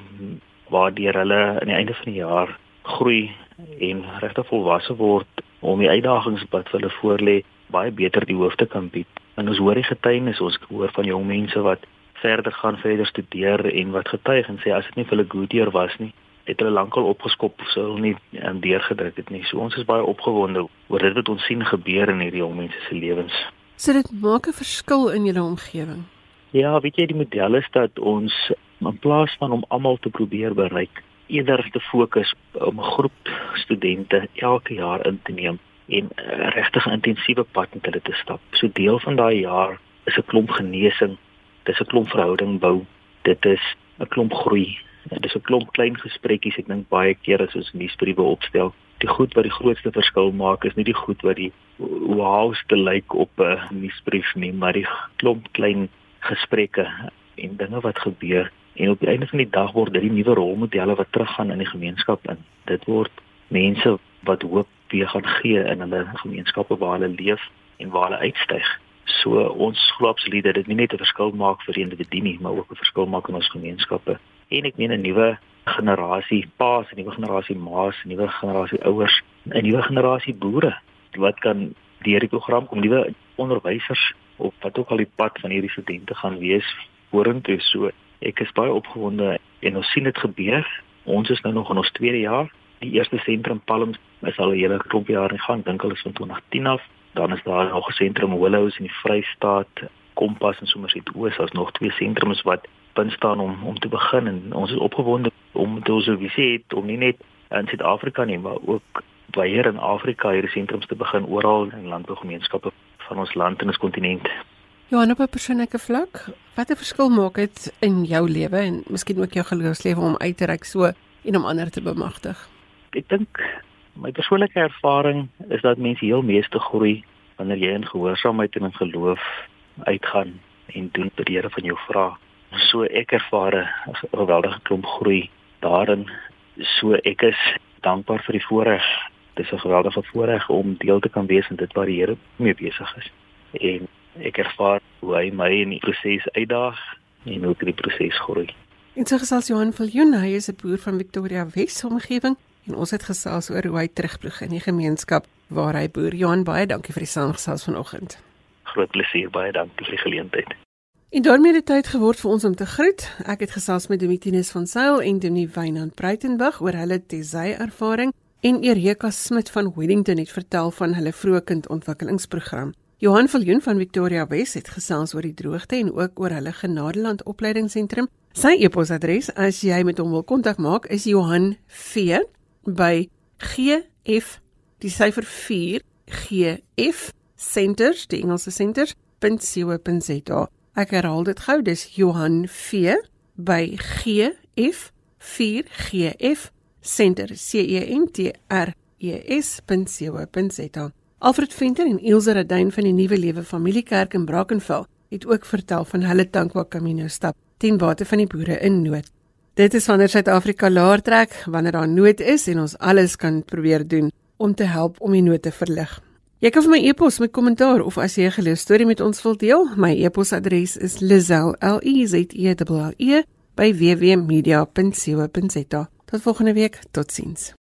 waardeur 0.69 1.15
hulle 1.15 1.43
aan 1.61 1.71
die 1.71 1.75
einde 1.75 1.95
van 1.95 2.13
die 2.13 2.21
jaar 2.21 2.57
groei 2.83 3.33
en 3.79 4.05
regtig 4.21 4.47
volwasse 4.47 4.97
word 4.97 5.44
om 5.65 5.81
die 5.81 5.91
uitdagings 5.91 6.45
wat 6.53 6.69
hulle 6.75 6.91
voorlê 7.01 7.37
baie 7.73 7.91
beter 7.91 8.27
die 8.29 8.37
hoof 8.37 8.57
te 8.61 8.67
kan 8.67 8.91
bied. 8.93 9.09
En 9.41 9.49
ons 9.49 9.59
hoor 9.59 9.81
die 9.81 9.87
getuienis, 9.87 10.41
ons 10.45 10.59
hoor 10.69 10.93
van 10.95 11.09
jong 11.09 11.27
mense 11.27 11.61
wat 11.65 11.87
verder 12.21 12.53
gaan 12.53 12.77
verder 12.83 13.07
studeer 13.07 13.65
en 13.71 13.91
wat 13.97 14.09
getuig 14.09 14.49
en 14.49 14.61
sê 14.63 14.73
as 14.77 14.87
dit 14.91 15.01
nie 15.01 15.07
vir 15.09 15.17
hulle 15.17 15.31
Goodyear 15.33 15.73
was 15.75 15.97
nie, 15.99 16.13
het 16.45 16.61
hulle 16.61 16.75
lankal 16.77 17.09
opgeskop 17.09 17.61
of 17.61 17.73
sou 17.73 17.87
hulle 17.89 18.05
nie 18.05 18.15
um, 18.45 18.61
deurgedruk 18.61 19.17
het 19.21 19.33
nie. 19.33 19.43
So 19.49 19.61
ons 19.65 19.77
is 19.81 19.89
baie 19.89 20.05
opgewonde 20.05 20.67
oor 20.93 21.05
dit 21.05 21.17
wat 21.17 21.33
ons 21.33 21.47
sien 21.49 21.65
gebeur 21.65 22.13
in 22.13 22.23
hierdie 22.25 22.45
jong 22.45 22.57
mense 22.61 22.85
se 22.89 22.97
lewens. 22.97 23.37
So 23.77 23.93
dit 23.97 24.11
maak 24.21 24.49
'n 24.49 24.61
verskil 24.61 25.09
in 25.17 25.27
julle 25.27 25.43
omgewing. 25.43 26.05
Ja, 26.53 26.81
weet 26.81 26.97
jy 26.97 27.07
die 27.07 27.19
model 27.19 27.55
is 27.55 27.69
dat 27.73 27.99
ons 27.99 28.53
in 28.79 28.99
plaas 28.99 29.35
van 29.41 29.53
om 29.53 29.65
almal 29.69 29.97
te 29.97 30.11
probeer 30.11 30.55
bereik, 30.55 31.03
eerder 31.27 31.71
te 31.71 31.81
fokus 31.81 32.35
om 32.53 32.81
'n 32.81 32.91
groep 32.95 33.31
studente 33.55 34.29
elke 34.35 34.75
jaar 34.75 35.07
in 35.07 35.21
te 35.23 35.33
neem 35.33 35.59
en 35.89 36.09
'n 36.17 36.51
regtig 36.51 36.87
intensiewe 36.87 37.43
pad 37.43 37.75
met 37.75 37.85
hulle 37.85 38.01
te 38.03 38.13
stap. 38.13 38.41
So 38.51 38.69
deel 38.73 38.99
van 38.99 39.17
daai 39.17 39.41
jaar 39.41 39.79
is 40.05 40.17
'n 40.17 40.27
klomp 40.27 40.51
genesing, 40.51 41.17
dis 41.63 41.81
'n 41.81 41.85
klomp 41.85 42.09
verhouding 42.09 42.59
bou, 42.61 42.85
dit 43.23 43.45
is 43.45 43.77
'n 43.99 44.07
klomp 44.07 44.33
groei. 44.33 44.79
Dit 45.09 45.25
is 45.25 45.35
'n 45.35 45.41
klomp 45.41 45.73
klein 45.73 45.97
gesprekkies, 45.99 46.59
ek 46.59 46.67
dink 46.67 46.89
baie 46.89 47.15
keer 47.15 47.43
as 47.43 47.55
ons 47.55 47.73
nuusbriewe 47.73 48.23
opstel. 48.23 48.75
Die 48.99 49.09
goed 49.09 49.35
wat 49.35 49.45
die 49.45 49.53
grootste 49.53 49.93
verskil 49.93 50.33
maak 50.33 50.65
is 50.65 50.75
nie 50.75 50.85
die 50.85 51.01
goed 51.05 51.23
wat 51.23 51.37
die 51.37 51.53
wowste 51.79 52.77
lyk 52.77 53.15
op 53.15 53.31
'n 53.37 53.59
nuusbrief 53.71 54.35
nie, 54.35 54.53
maar 54.53 54.73
die 54.73 54.87
klomp 55.17 55.53
klein 55.53 55.89
gesprekke 56.21 56.87
en 57.35 57.57
dinge 57.57 57.81
wat 57.81 57.99
gebeur 57.99 58.51
En 58.75 58.91
op 58.91 59.01
die 59.01 59.09
einde 59.09 59.27
van 59.27 59.39
die 59.39 59.51
dag 59.51 59.73
word 59.73 59.93
dit 59.93 60.03
die 60.03 60.11
nuwe 60.11 60.35
rolmodelle 60.35 60.95
wat 60.95 61.13
teruggaan 61.13 61.51
in 61.51 61.59
die 61.59 61.71
gemeenskap 61.71 62.27
in. 62.31 62.41
Dit 62.65 62.85
word 62.85 63.13
mense 63.49 63.99
wat 64.27 64.43
hoop 64.43 64.69
weer 64.89 65.09
gaan 65.09 65.27
gee 65.27 65.65
in 65.65 65.81
hulle 65.81 66.07
gemeenskappe 66.15 66.77
waar 66.79 66.99
hulle 66.99 67.15
leef 67.15 67.43
en 67.77 67.91
waar 67.91 68.09
hulle 68.09 68.19
uitstyg. 68.19 68.67
So 69.05 69.47
ons 69.67 69.81
glo 69.97 70.09
absoluut 70.09 70.45
dat 70.45 70.55
dit 70.55 70.67
nie 70.67 70.77
net 70.77 70.93
'n 70.93 71.03
verskil 71.05 71.31
maak 71.31 71.63
vir 71.63 71.79
individue 71.79 72.23
nie, 72.23 72.39
maar 72.41 72.53
ook 72.53 72.71
'n 72.71 72.83
verskil 72.83 73.07
maak 73.07 73.29
in 73.29 73.35
ons 73.35 73.51
gemeenskappe. 73.51 74.19
En 74.49 74.65
ek 74.65 74.77
meen 74.77 74.93
'n 74.93 75.01
nuwe 75.01 75.39
generasie 75.65 76.49
paas, 76.57 76.87
'n 76.93 76.97
nuwe 76.97 77.11
generasie 77.11 77.57
ma's, 77.57 77.97
'n 78.05 78.09
nuwe 78.09 78.29
generasie 78.29 78.85
ouers, 78.85 79.23
'n 79.47 79.63
nuwe 79.63 79.83
generasie 79.83 80.35
boere 80.35 80.77
wat 81.17 81.39
kan 81.41 81.75
deur 82.03 82.21
die 82.21 82.29
program 82.29 82.67
kom, 82.67 82.81
nuwe 82.81 83.15
onderwysers 83.35 84.13
op 84.37 84.55
wat 84.61 84.79
ook 84.79 84.89
al 84.89 84.97
die 84.97 85.11
pad 85.17 85.39
van 85.41 85.51
hierdie 85.51 85.71
studente 85.71 86.15
gaan 86.15 86.39
wees 86.39 86.77
vorentoe. 87.11 87.61
So 87.61 87.91
Ek 88.25 88.41
is 88.41 88.53
baie 88.57 88.73
opgewonde 88.73 89.39
en 89.61 89.77
ons 89.77 89.91
sien 89.93 90.07
dit 90.09 90.19
gebeur. 90.19 90.69
Ons 91.05 91.31
is 91.31 91.41
nou 91.45 91.53
nog 91.55 91.71
in 91.71 91.81
ons 91.83 91.91
tweede 91.93 92.23
jaar. 92.23 92.49
Die 92.81 92.95
eerste 92.97 93.19
sentrum 93.21 93.61
Palms 93.69 93.99
is 94.25 94.39
al 94.39 94.53
'n 94.53 94.59
hele 94.59 94.79
klomp 94.89 95.09
jare 95.09 95.33
in 95.33 95.45
gang. 95.47 95.65
Dink 95.65 95.83
hulle 95.83 95.95
is 95.95 96.03
van 96.03 96.13
2010 96.13 96.67
af. 96.67 96.83
Dan 97.13 97.33
is 97.33 97.43
daar 97.43 97.69
nog 97.69 97.89
'n 97.89 97.93
sentrum 97.93 98.39
Willows 98.39 98.79
in 98.79 98.87
die 98.87 98.95
Vrystaat, 99.03 99.75
Kompas 100.15 100.61
en 100.61 100.67
Somerset 100.67 101.15
Oos. 101.15 101.37
Daar's 101.37 101.53
nog 101.53 101.73
twee 101.73 101.91
sentrums 101.91 102.43
wat 102.43 102.69
bin 102.95 103.11
staan 103.11 103.41
om 103.41 103.65
om 103.65 103.79
te 103.79 103.89
begin 103.89 104.27
en 104.27 104.53
ons 104.53 104.71
is 104.71 104.79
opgewonde 104.79 105.31
om 105.53 105.75
dit 105.75 106.03
so 106.03 106.17
visie 106.17 106.53
het 106.53 106.75
om 106.75 106.87
nie 106.87 106.97
net 106.97 107.17
in 107.51 107.67
Suid-Afrika 107.67 108.25
nie, 108.25 108.39
maar 108.39 108.57
ook 108.67 109.03
baie 109.27 109.63
in 109.63 109.79
Afrika 109.79 110.31
hierdie 110.31 110.51
sentrums 110.51 110.87
te 110.87 110.95
begin 110.95 111.27
oral 111.27 111.71
in 111.71 111.87
landbougemeenskappe 111.87 112.73
van 112.97 113.19
ons 113.19 113.35
land 113.35 113.61
en 113.61 113.67
ons 113.67 113.83
kontinent. 113.83 114.29
Johan 114.95 115.11
op 115.11 115.19
'n 115.19 115.37
persoonlike 115.37 115.79
vlak, 115.79 116.15
wat 116.55 116.71
'n 116.71 116.77
verskil 116.83 117.09
maak 117.09 117.35
dit 117.35 117.75
in 117.81 118.05
jou 118.05 118.31
lewe 118.31 118.57
en 118.57 118.83
miskien 118.87 119.21
ook 119.21 119.33
jou 119.33 119.45
geloofslewe 119.47 120.01
om 120.01 120.17
uit 120.17 120.37
te 120.37 120.45
reik 120.45 120.65
so 120.65 120.93
en 121.25 121.37
om 121.37 121.45
ander 121.45 121.71
te 121.71 121.83
bemagtig? 121.83 122.49
Ek 122.91 123.09
dink 123.09 123.63
my 123.93 124.11
persoonlike 124.13 124.61
ervaring 124.61 125.29
is 125.49 125.61
dat 125.61 125.79
mense 125.79 126.05
heel 126.05 126.23
meeste 126.23 126.59
groei 126.59 127.05
wanneer 127.37 127.57
jy 127.57 127.73
in 127.75 127.87
gehoorsaamheid 127.87 128.57
en 128.57 128.63
in 128.63 128.73
geloof 128.73 129.23
uitgaan 129.83 130.41
en 130.67 130.89
doen 130.93 131.11
wat 131.17 131.27
die 131.27 131.37
Here 131.37 131.51
van 131.51 131.65
jou 131.65 131.79
vra. 131.89 132.19
So 132.51 132.83
ek 132.83 133.13
ervaar 133.13 133.55
'n 133.55 133.95
geweldige 134.17 134.61
klomp 134.63 134.87
groei 134.87 135.31
daarin. 135.59 136.11
So 136.61 136.93
ek 136.93 137.23
is 137.23 137.57
dankbaar 137.81 138.23
vir 138.23 138.33
die 138.33 138.47
voorreg. 138.47 138.87
Dit 139.35 139.47
is 139.47 139.53
'n 139.53 139.67
geweldige 139.67 140.03
voorreg 140.03 140.49
om 140.49 140.77
deel 140.79 141.01
te 141.01 141.09
kan 141.09 141.27
wees 141.27 141.51
in 141.51 141.57
dit 141.57 141.73
wat 141.73 141.87
die 141.87 142.01
Here 142.01 142.17
mee 142.37 142.55
besig 142.55 142.97
is. 142.97 143.11
En 143.53 143.89
ek 144.21 144.39
ervaar 144.39 144.83
hoe 145.01 145.15
hy 145.17 145.31
my 145.35 145.51
in 145.63 145.75
die 145.75 145.81
proses 145.83 146.27
uitdaag 146.35 146.79
en 147.25 147.45
hoe 147.45 147.55
ek 147.55 147.65
die 147.71 147.77
proses 147.79 148.19
groei. 148.27 148.49
En 148.95 149.07
so 149.07 149.19
gesels 149.19 149.49
Johan 149.51 149.73
Viljoen, 149.75 150.15
hy 150.15 150.35
is 150.39 150.49
'n 150.49 150.57
boer 150.63 150.79
van 150.79 150.99
Victoria 150.99 151.47
Wes 151.55 151.85
omgewing 151.85 152.37
en 152.67 152.75
ons 152.75 152.91
het 152.91 153.03
gesels 153.03 153.51
oor 153.51 153.67
hoe 153.67 153.79
hy 153.79 153.89
terugploeg 153.89 154.41
in 154.41 154.51
die 154.51 154.61
gemeenskap 154.61 155.27
waar 155.49 155.75
hy 155.75 155.89
boer. 155.89 156.15
Johan, 156.15 156.45
baie 156.45 156.67
dankie 156.67 156.93
vir 156.93 157.03
die 157.03 157.11
saamgesels 157.11 157.65
vanoggend. 157.65 158.19
Groot 158.63 158.91
plesier, 158.91 159.31
baie 159.31 159.53
dankie 159.53 159.85
vir 159.85 159.97
die 159.97 160.05
geleentheid. 160.05 160.55
En 161.11 161.23
daarmee 161.23 161.55
het 161.55 161.67
tyd 161.67 161.87
geword 161.87 162.21
vir 162.21 162.31
ons 162.31 162.45
om 162.45 162.55
te 162.55 162.67
groet. 162.67 163.05
Ek 163.27 163.41
het 163.41 163.51
gesels 163.51 163.87
met 163.87 164.01
Dimitrinus 164.01 164.51
van 164.51 164.67
Sail 164.67 165.01
en 165.01 165.19
Demi 165.19 165.49
Wynand 165.49 165.95
Breitenberg 165.95 166.61
oor 166.61 166.75
hulle 166.75 167.07
tesy 167.07 167.55
ervaring 167.59 168.13
en 168.41 168.63
Erika 168.63 169.11
Smit 169.11 169.51
van 169.51 169.73
Wellington 169.77 170.19
het 170.19 170.31
vertel 170.31 170.71
van 170.71 170.95
hulle 170.95 171.13
vroeë 171.13 171.45
kindontwikkelingsprogram. 171.45 172.75
Johan 173.05 173.29
Viljoen 173.29 173.61
van 173.61 173.77
Victoria 173.77 174.27
Wes 174.27 174.55
het 174.57 174.69
gesels 174.73 175.13
oor 175.13 175.27
die 175.27 175.35
droogte 175.37 175.77
en 175.77 175.91
ook 175.93 176.21
oor 176.21 176.33
hulle 176.33 176.53
Genadeland 176.57 177.21
opleidingsentrum. 177.29 178.07
Sy 178.33 178.55
e-posadres 178.65 179.29
as 179.37 179.59
jy 179.61 179.83
met 179.85 180.01
hom 180.01 180.15
wil 180.17 180.25
kontak 180.25 180.57
maak 180.57 180.89
is 180.89 181.05
Johan 181.05 181.51
V 181.69 182.23
by 182.65 183.05
GF 183.45 184.39
die 184.81 184.95
syfer 184.95 185.29
4 185.29 185.85
GF 186.09 187.11
Centers 187.37 188.07
die 188.09 188.23
Engelse 188.25 188.55
Centers 188.57 188.97
.co.za. 189.21 190.41
Ek 190.73 190.97
herhaal 190.97 191.29
dit 191.29 191.45
gou, 191.45 191.61
dis 191.61 191.85
Johan 192.01 192.47
V 192.49 192.97
by 193.37 193.77
GF 194.01 194.89
4 195.37 195.69
GF 195.91 196.49
Center 196.81 197.37
C 197.37 197.69
E 197.69 197.85
N 198.01 198.09
T 198.09 198.33
R 198.49 198.73
E 198.97 199.21
S.co.za. 199.43 200.93
Alfred 201.25 201.55
Venter 201.55 201.87
en 201.89 202.03
Ilse 202.05 202.35
Radyn 202.37 202.69
van 202.69 202.85
die 202.85 202.93
Nuwe 202.93 203.17
Lewe 203.17 203.41
Familiekerk 203.49 204.13
in 204.13 204.27
Brackenfell 204.29 204.83
het 205.09 205.23
ook 205.27 205.47
vertel 205.49 205.85
van 205.89 206.03
hulle 206.05 206.27
dankbaar 206.31 206.69
Camino 206.69 207.09
stap 207.09 207.37
ten 207.57 207.79
bate 207.81 208.05
van 208.05 208.19
die 208.21 208.27
boere 208.29 208.59
in 208.61 208.83
nood. 208.83 209.09
Dit 209.57 209.75
is 209.75 209.87
wanneer 209.89 210.09
Suid-Afrika 210.13 210.71
laer 210.71 211.03
trek, 211.03 211.45
wanneer 211.49 211.73
daar 211.73 211.89
nood 211.89 212.21
is 212.21 212.45
en 212.53 212.61
ons 212.67 212.77
alles 212.77 213.17
kan 213.17 213.45
probeer 213.45 213.89
doen 213.89 214.13
om 214.37 214.55
te 214.55 214.65
help 214.69 215.01
om 215.01 215.13
die 215.17 215.23
nood 215.25 215.43
te 215.43 215.53
verlig. 215.63 216.03
Jy 216.45 216.51
kan 216.53 216.63
vir 216.69 216.75
my 216.77 216.83
e-pos 216.93 217.19
met 217.25 217.33
kommentaar 217.33 217.81
of 217.81 217.97
as 217.97 218.21
jy 218.21 218.29
'n 218.29 218.37
gelees 218.37 218.61
storie 218.61 218.87
met 218.87 219.01
ons 219.01 219.23
wil 219.23 219.37
deel, 219.37 219.69
my 219.77 219.97
e-posadres 219.97 220.77
is 220.77 221.01
lizel.l.e.z.e 221.01 222.55
by 223.55 223.73
www.media.co.za. 223.73 225.89
Tot 226.05 226.23
volgende 226.23 226.53
week, 226.53 226.79
totsiens. 226.91 227.55